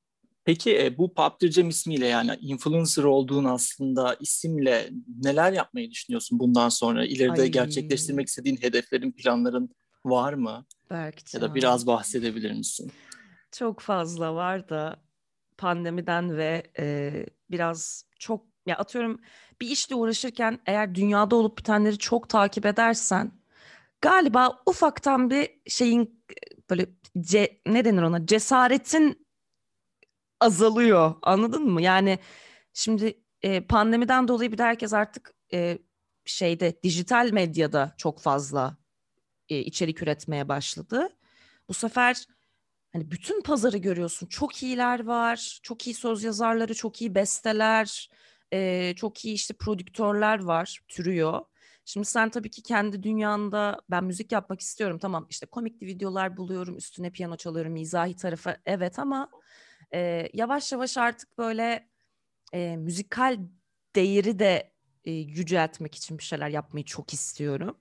Peki 0.45 0.79
e, 0.85 0.99
bu 0.99 1.15
Pop 1.15 1.41
Cem 1.41 1.69
ismiyle 1.69 2.07
yani 2.07 2.39
influencer 2.41 3.03
olduğun 3.05 3.45
aslında 3.45 4.17
isimle 4.21 4.89
neler 5.23 5.53
yapmayı 5.53 5.91
düşünüyorsun 5.91 6.39
bundan 6.39 6.69
sonra? 6.69 7.05
İleride 7.07 7.41
Ay. 7.43 7.49
gerçekleştirmek 7.49 8.29
istediğin 8.29 8.57
hedeflerin, 8.57 9.13
planların 9.13 9.71
var 10.07 10.33
mı? 10.33 10.65
Belki 10.91 11.37
Ya 11.37 11.43
da 11.43 11.55
biraz 11.55 11.87
bahsedebilir 11.87 12.53
misin? 12.53 12.93
Çok 13.53 13.81
fazla 13.81 14.35
var 14.35 14.69
da 14.69 14.97
pandemiden 15.59 16.37
ve 16.37 16.63
e, 16.79 17.13
biraz 17.51 18.05
çok 18.19 18.47
ya 18.67 18.77
atıyorum 18.77 19.21
bir 19.61 19.71
işle 19.71 19.95
uğraşırken 19.95 20.61
eğer 20.67 20.95
dünyada 20.95 21.37
olup 21.37 21.59
bitenleri 21.59 21.99
çok 21.99 22.29
takip 22.29 22.67
edersen 22.67 23.33
galiba 24.01 24.63
ufaktan 24.67 25.31
bir 25.31 25.51
şeyin 25.67 26.25
böyle 26.71 26.87
ce, 27.21 27.61
ne 27.67 27.85
denir 27.85 28.03
ona 28.03 28.27
cesaretin 28.27 29.27
azalıyor 30.41 31.15
anladın 31.23 31.71
mı? 31.71 31.83
Yani 31.83 32.19
şimdi 32.73 33.23
e, 33.43 33.61
pandemiden 33.61 34.29
dolayı 34.29 34.53
bir 34.53 34.59
de 34.59 34.63
herkes 34.63 34.93
artık 34.93 35.35
e, 35.53 35.79
şeyde 36.25 36.83
dijital 36.83 37.31
medyada 37.33 37.95
çok 37.99 38.21
fazla 38.21 38.77
e, 39.49 39.59
içerik 39.59 40.03
üretmeye 40.03 40.49
başladı. 40.49 41.09
Bu 41.69 41.75
sefer 41.75 42.27
hani 42.93 43.11
bütün 43.11 43.43
pazarı 43.43 43.79
görüyorsun. 43.79 44.27
Çok 44.27 44.63
iyiler 44.63 45.05
var, 45.05 45.61
çok 45.63 45.87
iyi 45.87 45.95
söz 45.95 46.25
yazarları, 46.25 46.75
çok 46.75 47.01
iyi 47.03 47.15
besteler, 47.15 48.11
e, 48.53 48.95
çok 48.97 49.25
iyi 49.25 49.35
işte 49.35 49.55
prodüktörler 49.55 50.43
var, 50.45 50.81
türüyor. 50.89 51.41
Şimdi 51.85 52.07
sen 52.07 52.31
tabii 52.31 52.51
ki 52.51 52.63
kendi 52.63 53.03
dünyanda 53.03 53.81
ben 53.91 54.05
müzik 54.05 54.33
yapmak 54.33 54.61
istiyorum. 54.61 54.99
Tamam 54.99 55.27
işte 55.31 55.47
komikli 55.47 55.87
videolar 55.87 56.37
buluyorum, 56.37 56.77
üstüne 56.77 57.11
piyano 57.11 57.37
çalıyorum, 57.37 57.73
mizahi 57.73 58.17
tarafı 58.17 58.57
evet 58.67 58.99
ama 58.99 59.31
e, 59.95 60.29
yavaş 60.35 60.73
yavaş 60.73 60.99
artık 60.99 61.39
böyle 61.39 61.89
e, 62.53 62.77
müzikal 62.77 63.39
değeri 63.97 64.39
de 64.39 64.73
e, 65.05 65.11
yüceltmek 65.13 65.95
için 65.95 66.19
bir 66.19 66.23
şeyler 66.23 66.49
yapmayı 66.49 66.85
çok 66.85 67.13
istiyorum. 67.13 67.79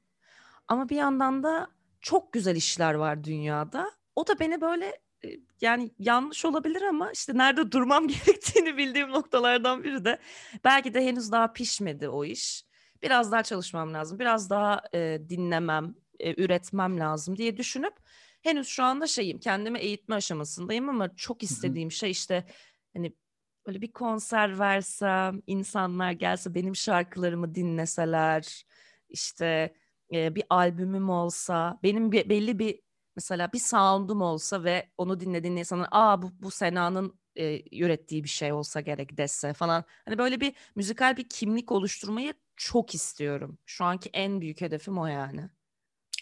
Ama 0.67 0.89
bir 0.89 0.95
yandan 0.95 1.43
da 1.43 1.67
çok 2.01 2.33
güzel 2.33 2.55
işler 2.55 2.93
var 2.93 3.23
dünyada. 3.23 3.91
O 4.15 4.27
da 4.27 4.39
beni 4.39 4.61
böyle 4.61 4.99
e, 5.25 5.29
yani 5.61 5.91
yanlış 5.99 6.45
olabilir 6.45 6.81
ama 6.81 7.11
işte 7.11 7.37
nerede 7.37 7.71
durmam 7.71 8.07
gerektiğini 8.07 8.77
bildiğim 8.77 9.09
noktalardan 9.09 9.83
biri 9.83 10.05
de 10.05 10.19
belki 10.63 10.93
de 10.93 11.05
henüz 11.05 11.31
daha 11.31 11.53
pişmedi 11.53 12.09
o 12.09 12.25
iş. 12.25 12.65
Biraz 13.01 13.31
daha 13.31 13.43
çalışmam 13.43 13.93
lazım, 13.93 14.19
biraz 14.19 14.49
daha 14.49 14.81
e, 14.93 15.19
dinlemem, 15.29 15.95
e, 16.19 16.43
üretmem 16.43 16.99
lazım 16.99 17.37
diye 17.37 17.57
düşünüp 17.57 17.93
henüz 18.41 18.67
şu 18.67 18.83
anda 18.83 19.07
şeyim, 19.07 19.39
kendimi 19.39 19.79
eğitme 19.79 20.15
aşamasındayım 20.15 20.89
ama 20.89 21.15
çok 21.15 21.43
istediğim 21.43 21.91
şey 21.91 22.11
işte 22.11 22.45
hani 22.93 23.13
böyle 23.67 23.81
bir 23.81 23.91
konser 23.91 24.59
versem, 24.59 25.41
insanlar 25.47 26.11
gelse 26.11 26.55
benim 26.55 26.75
şarkılarımı 26.75 27.55
dinleseler, 27.55 28.65
işte 29.09 29.75
e, 30.13 30.35
bir 30.35 30.43
albümüm 30.49 31.09
olsa, 31.09 31.79
benim 31.83 32.11
bir, 32.11 32.29
belli 32.29 32.59
bir 32.59 32.81
mesela 33.15 33.53
bir 33.53 33.59
sound'um 33.59 34.21
olsa 34.21 34.63
ve 34.63 34.89
onu 34.97 35.19
dinlediğin 35.19 35.55
insanın 35.55 35.87
aa 35.91 36.21
bu, 36.21 36.31
bu 36.41 36.51
Sena'nın 36.51 37.19
e, 37.35 37.77
ürettiği 37.79 38.23
bir 38.23 38.29
şey 38.29 38.53
olsa 38.53 38.81
gerek 38.81 39.17
dese 39.17 39.53
falan. 39.53 39.83
Hani 40.05 40.17
böyle 40.17 40.41
bir 40.41 40.55
müzikal 40.75 41.17
bir 41.17 41.29
kimlik 41.29 41.71
oluşturmayı 41.71 42.33
çok 42.55 42.95
istiyorum. 42.95 43.57
Şu 43.65 43.85
anki 43.85 44.09
en 44.13 44.41
büyük 44.41 44.61
hedefim 44.61 44.97
o 44.97 45.05
yani. 45.07 45.49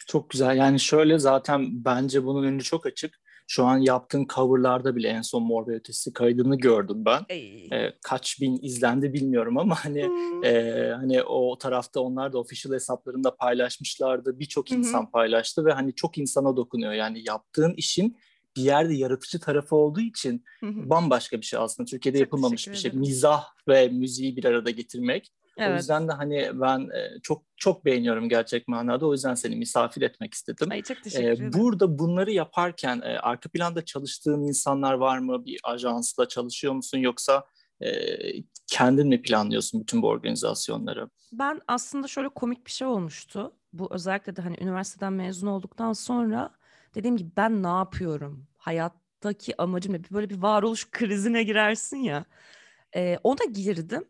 Çok 0.08 0.30
güzel. 0.30 0.58
Yani 0.58 0.80
şöyle 0.80 1.20
zaten 1.20 1.86
bence 1.86 2.26
bunun 2.26 2.44
önü 2.44 2.64
çok 2.64 2.86
açık. 2.86 3.24
Şu 3.48 3.66
an 3.66 3.78
yaptığın 3.78 4.28
coverlarda 4.36 4.96
bile 4.96 5.08
en 5.08 5.22
son 5.22 5.44
Mor 5.44 5.68
ve 5.68 5.76
Ötesi 5.76 6.14
kaydını 6.14 6.58
gördüm 6.58 7.06
ben. 7.06 7.22
Ey. 7.30 7.68
Ee, 7.72 7.94
kaç 8.04 8.42
bin 8.42 8.60
izlendi 8.62 9.14
bilmiyorum 9.14 9.58
ama 9.58 9.76
hani 9.86 10.04
Hmm. 10.04 10.44
e, 10.44 10.90
hani 10.96 11.24
o 11.24 11.58
tarafta 11.58 12.00
onlar 12.00 12.34
da 12.34 12.40
official 12.40 12.74
hesaplarında 12.74 13.36
paylaşmışlardı. 13.36 14.40
Birçok 14.40 14.72
insan 14.72 15.12
paylaştı 15.12 15.66
ve 15.66 15.74
hani 15.74 15.96
çok 15.96 16.18
insana 16.18 16.58
dokunuyor. 16.58 16.94
Yani 16.94 17.24
yaptığın 17.28 17.74
işin 17.74 18.18
bir 18.56 18.62
yerde 18.62 18.94
yaratıcı 18.94 19.40
tarafı 19.40 19.76
olduğu 19.76 20.02
için 20.02 20.44
bambaşka 20.62 21.42
bir 21.42 21.46
şey 21.46 21.60
aslında. 21.60 21.90
Türkiye'de 21.90 22.18
Çok 22.18 22.26
yapılmamış 22.26 22.68
bir 22.68 22.76
şey. 22.76 22.92
Mizah 22.92 23.44
ve 23.68 23.88
müziği 23.88 24.38
bir 24.38 24.46
arada 24.46 24.70
getirmek. 24.70 25.32
O 25.58 25.62
Evet. 25.62 25.80
yüzden 25.80 26.08
de 26.08 26.12
hani 26.12 26.52
ben 26.54 26.80
e, 26.80 27.20
çok 27.24 27.44
çok 27.58 27.86
beğeniyorum 27.86 28.30
gerçek 28.30 28.68
manada. 28.68 29.08
O 29.08 29.12
yüzden 29.12 29.34
seni 29.34 29.56
misafir 29.56 30.02
etmek 30.02 30.34
istedim. 30.34 30.68
Ay 30.72 30.82
çok 30.82 31.04
teşekkür 31.04 31.24
Ee, 31.28 31.32
ederim. 31.32 31.52
burada 31.54 32.00
bunları 32.00 32.32
yaparken 32.32 33.02
e, 33.06 33.18
arka 33.20 33.50
planda 33.50 33.86
çalıştığın 33.86 34.42
insanlar 34.42 34.94
var 34.94 35.20
mı? 35.20 35.46
Bir 35.46 35.60
ajansla 35.64 36.28
çalışıyor 36.28 36.74
musun 36.74 36.98
yoksa 36.98 37.46
e, 37.82 37.90
kendin 38.68 39.08
mi 39.08 39.22
planlıyorsun 39.22 39.82
bütün 39.82 40.02
bu 40.02 40.08
organizasyonları? 40.08 41.10
Ben 41.34 41.62
aslında 41.68 42.08
şöyle 42.08 42.30
komik 42.30 42.66
bir 42.66 42.72
şey 42.72 42.88
olmuştu. 42.88 43.54
Bu 43.74 43.88
özellikle 43.94 44.36
de 44.36 44.42
hani 44.42 44.58
üniversiteden 44.62 45.14
mezun 45.14 45.48
olduktan 45.48 45.94
sonra 45.94 46.50
dediğim 46.96 47.18
gibi 47.18 47.30
ben 47.38 47.64
ne 47.64 47.68
yapıyorum? 47.68 48.48
Hayattaki 48.58 49.62
amacım 49.62 49.94
ne? 49.94 50.02
Böyle 50.12 50.30
bir 50.30 50.42
varoluş 50.42 50.92
krizine 50.92 51.44
girersin 51.44 51.98
ya. 51.98 52.26
Ee, 52.96 53.18
ona 53.24 53.46
girdim 53.54 54.06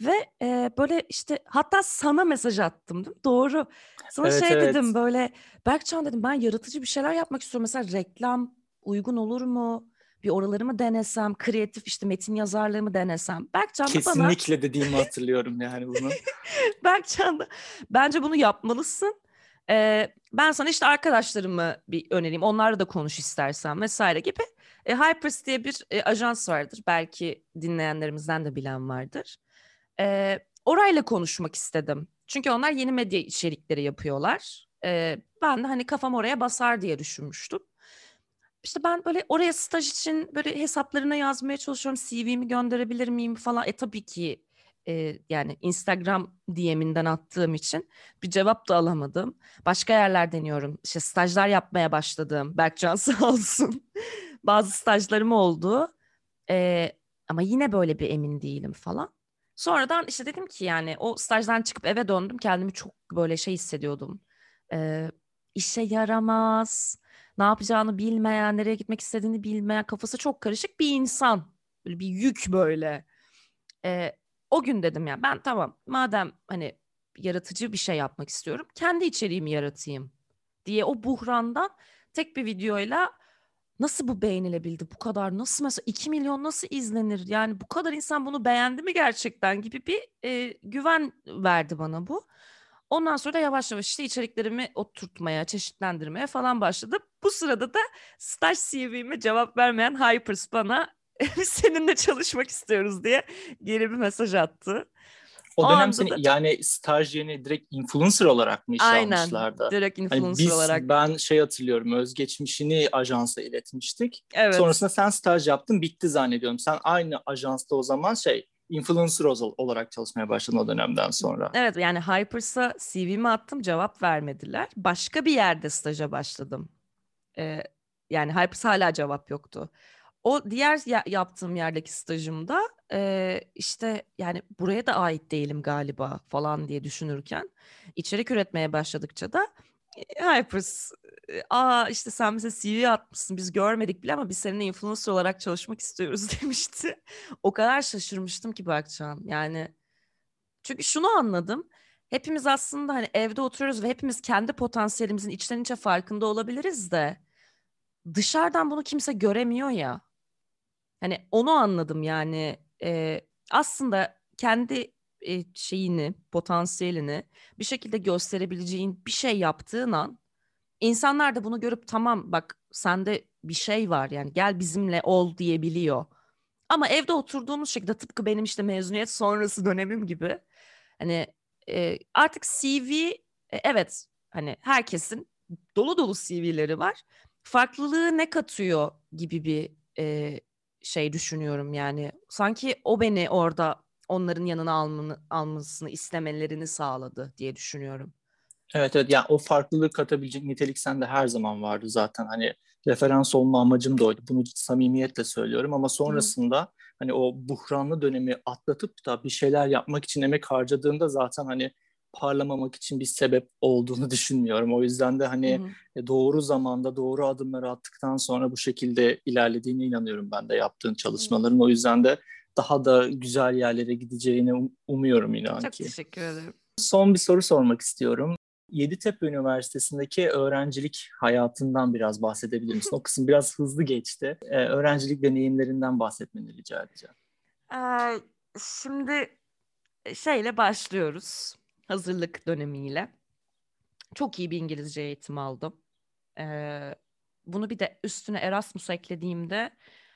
ve 0.00 0.26
e, 0.42 0.70
böyle 0.78 1.02
işte 1.08 1.38
hatta 1.44 1.82
sana 1.82 2.24
mesaj 2.24 2.58
attım 2.58 3.04
değil 3.04 3.16
mi? 3.16 3.22
Doğru. 3.24 3.66
Sana 4.10 4.28
Evet, 4.28 4.40
şey 4.40 4.52
evet. 4.52 4.74
dedim 4.74 4.94
böyle 4.94 5.32
Berkcan 5.66 6.04
dedim 6.04 6.22
ben 6.22 6.32
yaratıcı 6.32 6.82
bir 6.82 6.86
şeyler 6.86 7.12
yapmak 7.12 7.42
istiyorum. 7.42 7.62
Mesela 7.62 7.98
reklam 7.98 8.54
uygun 8.82 9.16
olur 9.16 9.42
mu? 9.42 9.86
Bir 10.22 10.28
oraları 10.28 10.64
mı 10.64 10.78
denesem? 10.78 11.34
Kreatif 11.34 11.86
işte 11.86 12.06
metin 12.06 12.34
yazarlığı 12.34 12.82
mı 12.82 12.94
denesem? 12.94 13.46
Berkcan 13.54 13.88
da 13.88 13.92
bana 13.94 14.28
Kesinlikle 14.28 14.62
dediğimi 14.62 14.96
hatırlıyorum 14.96 15.60
yani 15.60 15.88
bunu. 15.88 16.10
Berkcan 16.84 17.38
da 17.38 17.48
bence 17.90 18.22
bunu 18.22 18.36
yapmalısın. 18.36 19.20
Ee, 19.70 20.14
ben 20.32 20.52
sana 20.52 20.68
işte 20.68 20.86
arkadaşlarımı 20.86 21.76
bir 21.88 22.06
önereyim. 22.10 22.42
Onlarla 22.42 22.78
da 22.78 22.84
konuş 22.84 23.18
istersen 23.18 23.80
vesaire 23.80 24.20
gibi. 24.20 24.42
E, 24.86 24.94
Hypers 24.96 25.46
diye 25.46 25.64
bir 25.64 25.82
e, 25.90 26.02
ajans 26.02 26.48
vardır. 26.48 26.82
Belki 26.86 27.44
dinleyenlerimizden 27.60 28.44
de 28.44 28.54
bilen 28.56 28.88
vardır. 28.88 29.36
E, 30.00 30.38
orayla 30.64 31.02
konuşmak 31.02 31.54
istedim. 31.54 32.08
Çünkü 32.26 32.50
onlar 32.50 32.70
yeni 32.70 32.92
medya 32.92 33.20
içerikleri 33.20 33.82
yapıyorlar. 33.82 34.68
E, 34.84 35.18
ben 35.42 35.64
de 35.64 35.66
hani 35.66 35.86
kafam 35.86 36.14
oraya 36.14 36.40
basar 36.40 36.80
diye 36.80 36.98
düşünmüştüm. 36.98 37.58
işte 38.62 38.80
ben 38.84 39.04
böyle 39.04 39.24
oraya 39.28 39.52
staj 39.52 39.88
için 39.88 40.30
böyle 40.34 40.58
hesaplarına 40.58 41.14
yazmaya 41.14 41.56
çalışıyorum. 41.56 42.00
CV'mi 42.08 42.48
gönderebilir 42.48 43.08
miyim 43.08 43.34
falan. 43.34 43.64
E 43.68 43.72
tabii 43.72 44.04
ki 44.04 44.44
e, 44.88 45.18
yani 45.30 45.56
Instagram 45.60 46.34
DM'inden 46.48 47.04
attığım 47.04 47.54
için 47.54 47.90
bir 48.22 48.30
cevap 48.30 48.68
da 48.68 48.76
alamadım. 48.76 49.38
Başka 49.66 49.92
yerler 49.92 50.32
deniyorum. 50.32 50.78
İşte 50.84 51.00
stajlar 51.00 51.48
yapmaya 51.48 51.92
başladım. 51.92 52.52
Berkcan 52.56 52.94
sağ 52.96 53.28
olsun. 53.28 53.82
Bazı 54.44 54.70
stajlarım 54.70 55.32
oldu. 55.32 55.88
E, 56.50 56.88
ama 57.28 57.42
yine 57.42 57.72
böyle 57.72 57.98
bir 57.98 58.10
emin 58.10 58.40
değilim 58.40 58.72
falan. 58.72 59.12
Sonradan 59.60 60.04
işte 60.08 60.26
dedim 60.26 60.46
ki 60.46 60.64
yani 60.64 60.96
o 60.98 61.16
stajdan 61.16 61.62
çıkıp 61.62 61.86
eve 61.86 62.08
döndüm. 62.08 62.38
Kendimi 62.38 62.72
çok 62.72 62.94
böyle 63.12 63.36
şey 63.36 63.54
hissediyordum. 63.54 64.20
E, 64.72 65.10
işe 65.54 65.82
yaramaz, 65.82 66.98
ne 67.38 67.44
yapacağını 67.44 67.98
bilmeyen, 67.98 68.56
nereye 68.56 68.74
gitmek 68.74 69.00
istediğini 69.00 69.44
bilmeyen, 69.44 69.84
kafası 69.84 70.18
çok 70.18 70.40
karışık 70.40 70.80
bir 70.80 70.90
insan. 70.90 71.52
Böyle 71.84 71.98
bir 71.98 72.06
yük 72.06 72.44
böyle. 72.48 73.04
E, 73.84 74.16
o 74.50 74.62
gün 74.62 74.82
dedim 74.82 75.06
ya 75.06 75.22
ben 75.22 75.42
tamam 75.42 75.76
madem 75.86 76.32
hani 76.48 76.78
yaratıcı 77.18 77.72
bir 77.72 77.78
şey 77.78 77.96
yapmak 77.96 78.28
istiyorum 78.28 78.66
kendi 78.74 79.04
içeriğimi 79.04 79.50
yaratayım 79.50 80.12
diye 80.66 80.84
o 80.84 81.02
buhrandan 81.02 81.70
tek 82.12 82.36
bir 82.36 82.44
videoyla 82.44 83.12
nasıl 83.80 84.08
bu 84.08 84.22
beğenilebildi 84.22 84.90
bu 84.94 84.98
kadar 84.98 85.38
nasıl 85.38 85.64
mesela 85.64 85.82
2 85.86 86.10
milyon 86.10 86.44
nasıl 86.44 86.68
izlenir 86.70 87.26
yani 87.26 87.60
bu 87.60 87.68
kadar 87.68 87.92
insan 87.92 88.26
bunu 88.26 88.44
beğendi 88.44 88.82
mi 88.82 88.94
gerçekten 88.94 89.62
gibi 89.62 89.86
bir 89.86 90.00
e, 90.24 90.54
güven 90.62 91.12
verdi 91.26 91.78
bana 91.78 92.06
bu. 92.06 92.26
Ondan 92.90 93.16
sonra 93.16 93.34
da 93.34 93.38
yavaş 93.38 93.72
yavaş 93.72 93.88
işte 93.88 94.04
içeriklerimi 94.04 94.68
oturtmaya, 94.74 95.44
çeşitlendirmeye 95.44 96.26
falan 96.26 96.60
başladım. 96.60 96.98
Bu 97.22 97.30
sırada 97.30 97.74
da 97.74 97.78
staj 98.18 98.58
CV'me 98.58 99.20
cevap 99.20 99.56
vermeyen 99.56 99.94
Hypers 100.00 100.52
bana 100.52 100.94
seninle 101.44 101.94
çalışmak 101.94 102.48
istiyoruz 102.48 103.04
diye 103.04 103.22
geri 103.62 103.90
bir 103.90 103.96
mesaj 103.96 104.34
attı. 104.34 104.88
O, 105.60 105.66
o 105.66 105.70
dönem 105.70 105.92
seni 105.92 106.10
da... 106.10 106.14
yani 106.18 106.62
staj 106.62 107.16
yerine 107.16 107.44
direkt 107.44 107.66
influencer 107.70 108.26
olarak 108.26 108.68
mı 108.68 108.74
işe 108.74 108.84
Aynen, 108.84 109.16
almışlardı? 109.16 109.68
direkt 109.70 109.98
hani 109.98 110.04
influencer 110.04 110.28
hani 110.28 110.38
biz, 110.38 110.52
olarak. 110.52 110.88
Ben 110.88 111.16
şey 111.16 111.40
hatırlıyorum 111.40 111.92
özgeçmişini 111.92 112.88
ajansa 112.92 113.42
iletmiştik. 113.42 114.24
Evet. 114.34 114.54
Sonrasında 114.54 114.88
sen 114.90 115.10
staj 115.10 115.48
yaptın 115.48 115.82
bitti 115.82 116.08
zannediyorum. 116.08 116.58
Sen 116.58 116.78
aynı 116.84 117.22
ajansta 117.26 117.76
o 117.76 117.82
zaman 117.82 118.14
şey 118.14 118.46
influencer 118.68 119.24
olarak 119.56 119.92
çalışmaya 119.92 120.28
başladın 120.28 120.58
o 120.58 120.68
dönemden 120.68 121.10
sonra. 121.10 121.50
Evet 121.54 121.76
yani 121.76 122.00
Hypers'a 122.00 122.74
CV'mi 122.78 123.28
attım 123.28 123.62
cevap 123.62 124.02
vermediler. 124.02 124.68
Başka 124.76 125.24
bir 125.24 125.32
yerde 125.32 125.70
staja 125.70 126.12
başladım. 126.12 126.68
Ee, 127.38 127.62
yani 128.10 128.32
Hypers 128.32 128.64
hala 128.64 128.92
cevap 128.92 129.30
yoktu. 129.30 129.70
O 130.24 130.50
diğer 130.50 130.80
ya- 130.86 131.04
yaptığım 131.06 131.56
yerdeki 131.56 131.92
stajımda 131.92 132.62
e, 132.92 133.40
işte 133.54 134.02
yani 134.18 134.42
buraya 134.60 134.86
da 134.86 134.94
ait 134.96 135.30
değilim 135.30 135.62
galiba 135.62 136.20
falan 136.28 136.68
diye 136.68 136.84
düşünürken 136.84 137.50
içerik 137.96 138.30
üretmeye 138.30 138.72
başladıkça 138.72 139.32
da 139.32 139.48
e, 139.96 140.24
Hypers 140.24 140.92
aa 141.50 141.88
işte 141.88 142.10
sen 142.10 142.36
bize 142.36 142.50
CV 142.50 142.88
atmışsın 142.88 143.36
biz 143.36 143.52
görmedik 143.52 144.02
bile 144.02 144.14
ama 144.14 144.28
biz 144.28 144.38
seninle 144.38 144.64
influencer 144.64 145.12
olarak 145.12 145.40
çalışmak 145.40 145.80
istiyoruz 145.80 146.28
demişti. 146.42 146.96
O 147.42 147.52
kadar 147.52 147.82
şaşırmıştım 147.82 148.52
ki 148.52 148.66
Berkcan 148.66 149.20
yani 149.24 149.74
çünkü 150.62 150.84
şunu 150.84 151.08
anladım 151.18 151.68
hepimiz 152.10 152.46
aslında 152.46 152.94
hani 152.94 153.08
evde 153.14 153.40
oturuyoruz 153.42 153.82
ve 153.82 153.88
hepimiz 153.88 154.20
kendi 154.20 154.52
potansiyelimizin 154.52 155.30
içten 155.30 155.60
içe 155.60 155.76
farkında 155.76 156.26
olabiliriz 156.26 156.90
de 156.90 157.16
dışarıdan 158.14 158.70
bunu 158.70 158.82
kimse 158.82 159.12
göremiyor 159.12 159.70
ya. 159.70 160.00
Hani 161.00 161.26
onu 161.30 161.50
anladım 161.50 162.02
yani 162.02 162.58
e, 162.82 163.20
aslında 163.50 164.18
kendi 164.36 164.92
e, 165.20 165.44
şeyini, 165.54 166.14
potansiyelini 166.32 167.24
bir 167.58 167.64
şekilde 167.64 167.98
gösterebileceğin 167.98 169.04
bir 169.06 169.10
şey 169.10 169.38
yaptığın 169.38 169.92
an 169.92 170.18
insanlar 170.80 171.34
da 171.34 171.44
bunu 171.44 171.60
görüp 171.60 171.88
tamam 171.88 172.32
bak 172.32 172.58
sende 172.72 173.24
bir 173.44 173.54
şey 173.54 173.90
var 173.90 174.10
yani 174.10 174.32
gel 174.32 174.58
bizimle 174.58 175.00
ol 175.04 175.36
diyebiliyor. 175.36 176.06
Ama 176.68 176.88
evde 176.88 177.12
oturduğumuz 177.12 177.70
şekilde 177.70 177.94
tıpkı 177.94 178.26
benim 178.26 178.44
işte 178.44 178.62
mezuniyet 178.62 179.10
sonrası 179.10 179.64
dönemim 179.64 180.06
gibi 180.06 180.38
hani 180.98 181.26
e, 181.68 181.98
artık 182.14 182.42
CV 182.60 182.92
e, 182.92 183.60
evet 183.64 184.06
hani 184.30 184.56
herkesin 184.60 185.28
dolu 185.76 185.96
dolu 185.98 186.14
CV'leri 186.14 186.78
var. 186.78 187.02
Farklılığı 187.42 188.18
ne 188.18 188.30
katıyor 188.30 188.90
gibi 189.12 189.44
bir 189.44 189.72
e, 189.98 190.40
şey 190.82 191.12
düşünüyorum 191.12 191.72
yani. 191.72 192.12
Sanki 192.28 192.74
o 192.84 193.00
beni 193.00 193.30
orada 193.30 193.76
onların 194.08 194.46
yanına 194.46 194.72
almanı, 194.72 195.20
almasını 195.30 195.90
istemelerini 195.90 196.66
sağladı 196.66 197.34
diye 197.38 197.56
düşünüyorum. 197.56 198.12
Evet 198.74 198.96
evet 198.96 199.10
yani 199.10 199.24
o 199.28 199.38
farklılık 199.38 199.94
katabilecek 199.94 200.44
nitelik 200.44 200.78
sende 200.78 201.06
her 201.06 201.28
zaman 201.28 201.62
vardı 201.62 201.88
zaten 201.88 202.26
hani 202.26 202.54
referans 202.86 203.34
olma 203.34 203.60
amacım 203.60 203.98
da 203.98 204.04
oydu. 204.04 204.20
Bunu 204.28 204.42
samimiyetle 204.54 205.24
söylüyorum 205.24 205.74
ama 205.74 205.88
sonrasında 205.88 206.60
Hı. 206.60 206.66
hani 206.98 207.12
o 207.12 207.32
buhranlı 207.34 208.02
dönemi 208.02 208.36
atlatıp 208.46 209.06
da 209.06 209.24
bir 209.24 209.30
şeyler 209.30 209.66
yapmak 209.66 210.04
için 210.04 210.22
emek 210.22 210.46
harcadığında 210.46 211.08
zaten 211.08 211.44
hani 211.44 211.70
parlamamak 212.12 212.74
için 212.74 213.00
bir 213.00 213.04
sebep 213.04 213.48
olduğunu 213.60 214.10
düşünmüyorum. 214.10 214.74
O 214.74 214.82
yüzden 214.82 215.20
de 215.20 215.26
hani 215.26 215.58
hı 215.58 215.62
hı. 215.62 215.68
E, 215.96 216.06
doğru 216.06 216.40
zamanda 216.40 216.96
doğru 216.96 217.26
adımları 217.26 217.70
attıktan 217.70 218.16
sonra 218.16 218.52
bu 218.52 218.56
şekilde 218.56 219.20
ilerlediğine 219.26 219.84
inanıyorum 219.84 220.30
ben 220.30 220.48
de 220.48 220.56
yaptığın 220.56 220.94
çalışmaların. 220.94 221.56
Hı. 221.56 221.62
O 221.62 221.68
yüzden 221.68 222.04
de 222.04 222.18
daha 222.56 222.84
da 222.84 223.08
güzel 223.08 223.54
yerlere 223.54 223.94
gideceğini 223.94 224.50
um- 224.50 224.72
umuyorum 224.86 225.34
inan 225.34 225.60
Çok 225.60 225.72
ki. 225.72 225.78
Çok 225.78 225.86
teşekkür 225.86 226.20
ederim. 226.22 226.54
Son 226.76 227.14
bir 227.14 227.18
soru 227.18 227.42
sormak 227.42 227.80
istiyorum. 227.80 228.36
Yeditepe 228.70 229.26
Üniversitesi'ndeki 229.26 230.28
öğrencilik 230.28 231.08
hayatından 231.20 231.94
biraz 231.94 232.22
bahsedebilir 232.22 232.74
misin? 232.74 232.96
O 232.96 233.02
kısım 233.02 233.28
biraz 233.28 233.58
hızlı 233.58 233.82
geçti. 233.82 234.38
Ee, 234.42 234.56
öğrencilik 234.56 235.22
deneyimlerinden 235.22 236.00
bahsetmeni 236.00 236.56
rica 236.56 236.82
edeceğim. 236.82 237.14
Ee, 237.74 238.20
şimdi 238.58 239.36
şeyle 240.14 240.56
başlıyoruz 240.56 241.54
hazırlık 241.90 242.46
dönemiyle. 242.46 243.12
Çok 244.14 244.38
iyi 244.38 244.50
bir 244.50 244.58
İngilizce 244.58 245.00
eğitim 245.00 245.38
aldım. 245.38 245.76
Ee, 246.38 246.94
bunu 247.46 247.70
bir 247.70 247.78
de 247.78 248.00
üstüne 248.04 248.38
Erasmus 248.38 248.90
eklediğimde 248.90 249.70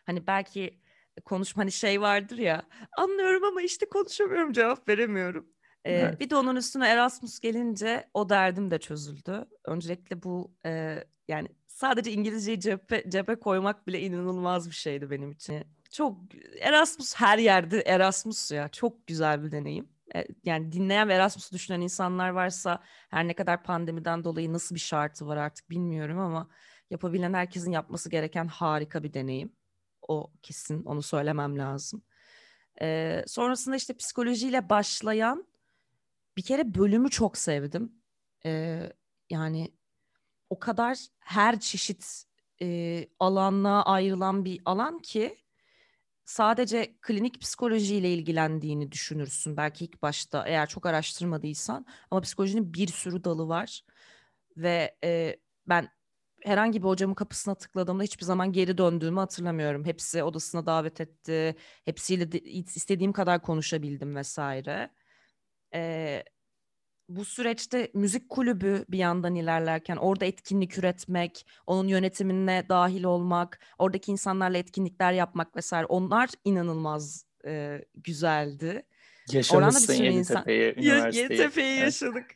hani 0.06 0.26
belki 0.26 0.80
konuşma 1.24 1.62
hani 1.62 1.72
şey 1.72 2.00
vardır 2.00 2.38
ya 2.38 2.62
anlıyorum 2.96 3.44
ama 3.44 3.62
işte 3.62 3.88
konuşamıyorum 3.88 4.52
cevap 4.52 4.88
veremiyorum. 4.88 5.48
Ee, 5.84 5.92
evet. 5.92 6.20
Bir 6.20 6.30
de 6.30 6.36
onun 6.36 6.56
üstüne 6.56 6.88
Erasmus 6.88 7.38
gelince 7.38 8.10
o 8.14 8.28
derdim 8.28 8.70
de 8.70 8.78
çözüldü. 8.78 9.44
Öncelikle 9.64 10.22
bu 10.22 10.54
e, 10.66 11.04
yani 11.28 11.48
sadece 11.66 12.12
İngilizceyi 12.12 12.60
cebe, 12.60 13.10
cebe 13.10 13.34
koymak 13.34 13.86
bile 13.86 14.00
inanılmaz 14.00 14.68
bir 14.68 14.74
şeydi 14.74 15.10
benim 15.10 15.30
için. 15.32 15.66
Çok 15.90 16.18
Erasmus 16.60 17.14
her 17.14 17.38
yerde 17.38 17.80
Erasmus 17.80 18.50
ya 18.50 18.68
çok 18.68 19.06
güzel 19.06 19.44
bir 19.44 19.52
deneyim. 19.52 19.93
E, 20.16 20.26
yani 20.44 20.72
dinleyen 20.72 21.08
ve 21.08 21.14
Erasmus'u 21.14 21.54
düşünen 21.54 21.80
insanlar 21.80 22.28
varsa 22.28 22.82
her 23.10 23.28
ne 23.28 23.34
kadar 23.34 23.62
pandemiden 23.62 24.24
dolayı 24.24 24.52
nasıl 24.52 24.74
bir 24.74 24.80
şartı 24.80 25.26
var 25.26 25.36
artık 25.36 25.70
bilmiyorum 25.70 26.18
ama 26.18 26.48
yapabilen 26.90 27.34
herkesin 27.34 27.70
yapması 27.70 28.10
gereken 28.10 28.46
harika 28.46 29.02
bir 29.02 29.12
deneyim. 29.12 29.52
O 30.08 30.32
kesin 30.42 30.84
onu 30.84 31.02
söylemem 31.02 31.58
lazım. 31.58 32.02
Ee, 32.82 33.24
sonrasında 33.26 33.76
işte 33.76 33.96
psikolojiyle 33.96 34.68
başlayan 34.68 35.46
bir 36.36 36.42
kere 36.42 36.74
bölümü 36.74 37.10
çok 37.10 37.38
sevdim. 37.38 37.92
Ee, 38.46 38.92
yani 39.30 39.74
o 40.50 40.58
kadar 40.58 40.98
her 41.18 41.60
çeşit 41.60 42.24
e, 42.62 43.08
alanla 43.18 43.84
ayrılan 43.84 44.44
bir 44.44 44.62
alan 44.64 44.98
ki 44.98 45.43
sadece 46.24 46.96
klinik 47.02 47.40
psikolojiyle 47.40 48.14
ilgilendiğini 48.14 48.92
düşünürsün 48.92 49.56
belki 49.56 49.84
ilk 49.84 50.02
başta 50.02 50.44
eğer 50.48 50.68
çok 50.68 50.86
araştırmadıysan 50.86 51.86
ama 52.10 52.20
psikolojinin 52.20 52.74
bir 52.74 52.88
sürü 52.88 53.24
dalı 53.24 53.48
var 53.48 53.82
ve 54.56 54.96
e, 55.04 55.36
ben 55.66 55.88
herhangi 56.44 56.82
bir 56.82 56.88
hocamın 56.88 57.14
kapısına 57.14 57.54
tıkladığımda 57.54 58.02
hiçbir 58.02 58.24
zaman 58.24 58.52
geri 58.52 58.78
döndüğümü 58.78 59.20
hatırlamıyorum. 59.20 59.84
Hepsi 59.84 60.22
odasına 60.22 60.66
davet 60.66 61.00
etti. 61.00 61.56
Hepsiyle 61.84 62.32
de, 62.32 62.40
istediğim 62.40 63.12
kadar 63.12 63.42
konuşabildim 63.42 64.16
vesaire. 64.16 64.90
Ee, 65.74 66.24
bu 67.08 67.24
süreçte 67.24 67.90
müzik 67.94 68.28
kulübü 68.28 68.84
bir 68.88 68.98
yandan 68.98 69.34
ilerlerken 69.34 69.96
orada 69.96 70.24
etkinlik 70.24 70.78
üretmek, 70.78 71.46
onun 71.66 71.88
yönetimine 71.88 72.66
dahil 72.68 73.04
olmak, 73.04 73.60
oradaki 73.78 74.12
insanlarla 74.12 74.58
etkinlikler 74.58 75.12
yapmak 75.12 75.56
vesaire 75.56 75.86
onlar 75.86 76.30
inanılmaz 76.44 77.24
e, 77.46 77.80
güzeldi. 77.94 78.82
Yaşamışsın 79.32 79.94
Yeditepe'yi, 79.94 80.74
üniversiteyi. 80.76 81.22
Yeditepe'yi 81.22 81.80
yaşadık. 81.80 82.26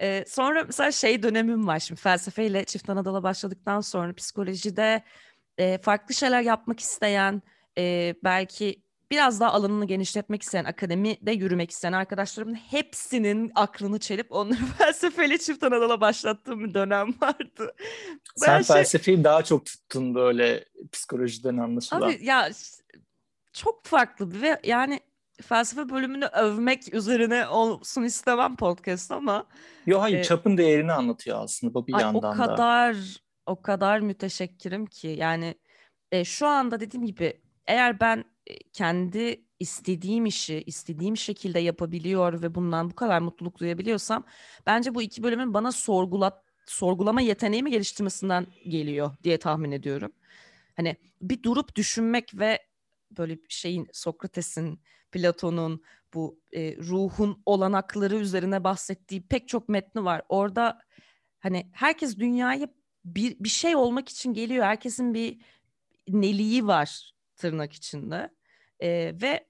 Ee, 0.00 0.24
sonra 0.26 0.64
mesela 0.64 0.92
şey 0.92 1.22
dönemim 1.22 1.66
var 1.66 1.78
şimdi 1.78 2.00
felsefeyle 2.00 2.64
çift 2.64 2.90
anadala 2.90 3.22
başladıktan 3.22 3.80
sonra 3.80 4.14
psikolojide 4.14 5.02
e, 5.58 5.78
farklı 5.78 6.14
şeyler 6.14 6.42
yapmak 6.42 6.80
isteyen, 6.80 7.42
e, 7.78 8.14
belki 8.24 8.82
biraz 9.10 9.40
daha 9.40 9.52
alanını 9.52 9.84
genişletmek 9.84 10.42
isteyen, 10.42 10.64
akademide 10.64 11.32
yürümek 11.32 11.70
isteyen 11.70 11.92
arkadaşlarımın 11.92 12.54
hepsinin 12.54 13.52
aklını 13.54 13.98
çelip 13.98 14.32
onları 14.32 14.58
felsefeyle 14.78 15.38
çift 15.38 15.62
Anadolu'a 15.62 16.00
başlattığım 16.00 16.64
bir 16.64 16.74
dönem 16.74 17.08
vardı. 17.22 17.74
Sen 18.36 18.54
ben 18.54 18.62
şey 18.62 18.76
felsefeyi 18.76 19.24
daha 19.24 19.44
çok 19.44 19.66
tuttun 19.66 20.14
böyle 20.14 20.64
psikolojiden 20.92 21.56
anlaşılan. 21.56 22.02
Abi 22.02 22.18
ya 22.22 22.48
çok 23.52 23.84
farklı 23.84 24.42
ve 24.42 24.60
yani 24.64 25.00
felsefe 25.42 25.88
bölümünü 25.88 26.24
övmek 26.24 26.94
üzerine 26.94 27.48
olsun 27.48 28.02
istemem 28.02 28.56
podcast 28.56 29.12
ama. 29.12 29.46
Yok 29.86 30.02
hayır 30.02 30.18
e, 30.18 30.22
çapın 30.22 30.56
değerini 30.56 30.92
anlatıyor 30.92 31.44
aslında 31.44 31.74
bu 31.74 31.86
bir 31.86 31.94
ay, 31.94 32.02
yandan 32.02 32.22
da. 32.22 32.30
O 32.30 32.36
kadar 32.36 32.96
o 33.46 33.62
kadar 33.62 34.00
müteşekkirim 34.00 34.86
ki 34.86 35.08
yani 35.08 35.54
e, 36.12 36.24
şu 36.24 36.46
anda 36.46 36.80
dediğim 36.80 37.06
gibi 37.06 37.40
eğer 37.66 38.00
ben 38.00 38.24
kendi 38.72 39.44
istediğim 39.60 40.26
işi 40.26 40.62
istediğim 40.66 41.16
şekilde 41.16 41.58
yapabiliyor 41.58 42.42
ve 42.42 42.54
bundan 42.54 42.90
bu 42.90 42.94
kadar 42.94 43.20
mutluluk 43.20 43.58
duyabiliyorsam 43.58 44.24
bence 44.66 44.94
bu 44.94 45.02
iki 45.02 45.22
bölümün 45.22 45.54
bana 45.54 45.72
sorgulat 45.72 46.44
sorgulama 46.66 47.20
yeteneğimi 47.20 47.70
geliştirmesinden 47.70 48.46
geliyor 48.68 49.16
diye 49.24 49.38
tahmin 49.38 49.72
ediyorum. 49.72 50.12
Hani 50.76 50.96
bir 51.22 51.42
durup 51.42 51.76
düşünmek 51.76 52.38
ve 52.38 52.66
böyle 53.10 53.38
şeyin 53.48 53.88
Sokrates'in, 53.92 54.80
Platon'un 55.12 55.82
bu 56.14 56.40
e, 56.52 56.76
ruhun 56.76 57.42
olanakları 57.46 58.16
üzerine 58.16 58.64
bahsettiği 58.64 59.22
pek 59.22 59.48
çok 59.48 59.68
metni 59.68 60.04
var. 60.04 60.22
Orada 60.28 60.78
hani 61.38 61.70
herkes 61.72 62.16
dünyaya 62.18 62.68
bir 63.04 63.36
bir 63.40 63.48
şey 63.48 63.76
olmak 63.76 64.08
için 64.08 64.34
geliyor. 64.34 64.64
Herkesin 64.64 65.14
bir 65.14 65.40
neliği 66.08 66.66
var 66.66 67.12
tırnak 67.36 67.72
içinde. 67.72 68.37
E, 68.80 69.14
ve 69.22 69.46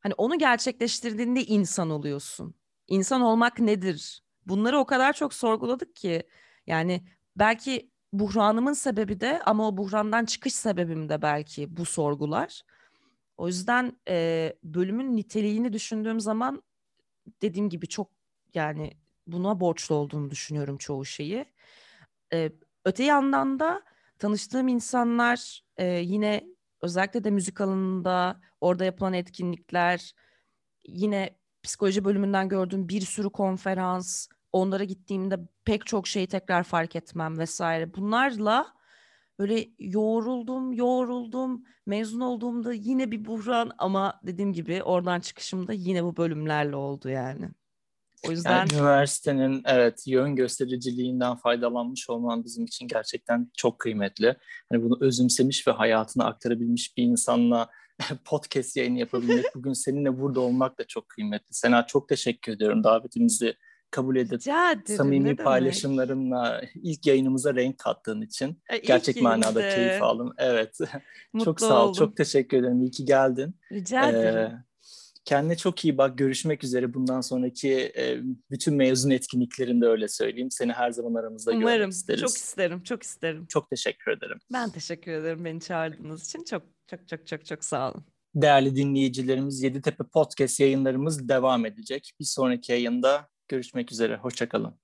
hani 0.00 0.14
onu 0.14 0.38
gerçekleştirdiğinde 0.38 1.44
insan 1.44 1.90
oluyorsun. 1.90 2.54
İnsan 2.88 3.20
olmak 3.20 3.58
nedir? 3.58 4.22
Bunları 4.46 4.78
o 4.78 4.84
kadar 4.84 5.12
çok 5.12 5.34
sorguladık 5.34 5.96
ki 5.96 6.22
yani 6.66 7.04
belki 7.36 7.90
buhranımın 8.12 8.72
sebebi 8.72 9.20
de 9.20 9.42
ama 9.46 9.68
o 9.68 9.76
buhrandan 9.76 10.24
çıkış 10.24 10.54
sebebim 10.54 11.08
de 11.08 11.22
belki 11.22 11.76
bu 11.76 11.84
sorgular. 11.84 12.62
O 13.36 13.46
yüzden 13.46 13.92
e, 14.08 14.52
bölümün 14.64 15.16
niteliğini 15.16 15.72
düşündüğüm 15.72 16.20
zaman 16.20 16.62
dediğim 17.42 17.68
gibi 17.68 17.88
çok 17.88 18.10
yani 18.54 18.92
buna 19.26 19.60
borçlu 19.60 19.94
olduğunu 19.94 20.30
düşünüyorum 20.30 20.78
çoğu 20.78 21.04
şeyi. 21.04 21.44
E, 22.32 22.52
öte 22.84 23.04
yandan 23.04 23.58
da 23.58 23.82
tanıştığım 24.18 24.68
insanlar 24.68 25.64
e, 25.76 25.86
yine 25.86 26.44
özellikle 26.82 27.24
de 27.24 27.30
müzik 27.30 27.60
alanında 27.60 28.40
orada 28.60 28.84
yapılan 28.84 29.12
etkinlikler, 29.12 30.14
yine 30.84 31.38
psikoloji 31.62 32.04
bölümünden 32.04 32.48
gördüğüm 32.48 32.88
bir 32.88 33.00
sürü 33.00 33.30
konferans, 33.30 34.28
onlara 34.52 34.84
gittiğimde 34.84 35.38
pek 35.64 35.86
çok 35.86 36.06
şeyi 36.06 36.26
tekrar 36.26 36.62
fark 36.62 36.96
etmem 36.96 37.38
vesaire. 37.38 37.94
Bunlarla 37.94 38.66
böyle 39.38 39.68
yoğruldum, 39.78 40.72
yoğruldum. 40.72 41.64
Mezun 41.86 42.20
olduğumda 42.20 42.72
yine 42.72 43.10
bir 43.10 43.24
buhran 43.24 43.70
ama 43.78 44.20
dediğim 44.22 44.52
gibi 44.52 44.82
oradan 44.82 45.20
çıkışımda 45.20 45.72
yine 45.72 46.04
bu 46.04 46.16
bölümlerle 46.16 46.76
oldu 46.76 47.08
yani. 47.08 47.50
O 48.28 48.30
yüzden 48.30 48.56
yani 48.56 48.74
üniversitenin 48.74 49.62
evet 49.64 50.02
yön 50.06 50.36
göstericiliğinden 50.36 51.36
faydalanmış 51.36 52.10
olman 52.10 52.44
bizim 52.44 52.64
için 52.64 52.88
gerçekten 52.88 53.50
çok 53.56 53.78
kıymetli. 53.78 54.36
Hani 54.72 54.82
bunu 54.82 54.98
özümsemiş 55.00 55.68
ve 55.68 55.72
hayatına 55.72 56.24
aktarabilmiş 56.24 56.96
bir 56.96 57.02
insanla 57.02 57.70
podcast 58.24 58.76
yayını 58.76 58.98
yapabilmek, 58.98 59.44
bugün 59.54 59.72
seninle 59.72 60.20
burada 60.20 60.40
olmak 60.40 60.78
da 60.78 60.86
çok 60.86 61.08
kıymetli. 61.08 61.46
Sena 61.50 61.86
çok 61.86 62.08
teşekkür 62.08 62.52
ediyorum 62.52 62.84
davetimizi 62.84 63.54
kabul 63.90 64.16
edip 64.16 64.42
samimi 64.86 65.36
paylaşımlarınla 65.36 66.62
ilk 66.74 67.06
yayınımıza 67.06 67.54
renk 67.54 67.78
kattığın 67.78 68.22
için. 68.22 68.62
E, 68.68 68.78
Gerçek 68.78 69.22
manada 69.22 69.68
keyif 69.68 70.02
aldım. 70.02 70.32
Evet. 70.38 70.78
çok 71.44 71.60
sağ 71.60 71.84
ol. 71.84 71.88
Oldum. 71.88 71.94
Çok 71.94 72.16
teşekkür 72.16 72.58
ederim. 72.58 72.80
İyi 72.82 72.90
ki 72.90 73.04
geldin. 73.04 73.54
Rica 73.72 74.10
ederim. 74.10 74.50
Ee, 74.50 74.64
Kendine 75.30 75.56
çok 75.56 75.84
iyi 75.84 75.98
bak. 75.98 76.18
Görüşmek 76.18 76.64
üzere. 76.64 76.94
Bundan 76.94 77.20
sonraki 77.20 77.92
e, 77.96 78.20
bütün 78.50 78.74
mezun 78.74 79.10
etkinliklerinde 79.10 79.86
öyle 79.86 80.08
söyleyeyim. 80.08 80.50
Seni 80.50 80.72
her 80.72 80.90
zaman 80.90 81.14
aramızda 81.14 81.50
Umarım. 81.50 81.68
görmek 81.68 81.92
isteriz. 81.92 82.20
Çok 82.20 82.30
isterim. 82.30 82.82
Çok 82.82 83.02
isterim. 83.02 83.46
Çok 83.46 83.70
teşekkür 83.70 84.12
ederim. 84.12 84.38
Ben 84.52 84.70
teşekkür 84.70 85.12
ederim 85.12 85.44
beni 85.44 85.60
çağırdığınız 85.60 86.28
için. 86.28 86.44
Çok 86.44 86.62
çok 86.86 87.08
çok 87.08 87.26
çok 87.26 87.44
çok 87.46 87.64
sağ 87.64 87.90
olun. 87.90 88.04
Değerli 88.34 88.76
dinleyicilerimiz 88.76 89.62
Yeditepe 89.62 90.04
Podcast 90.04 90.60
yayınlarımız 90.60 91.28
devam 91.28 91.66
edecek. 91.66 92.12
Bir 92.20 92.24
sonraki 92.24 92.72
yayında 92.72 93.28
görüşmek 93.48 93.92
üzere. 93.92 94.16
Hoşçakalın. 94.16 94.74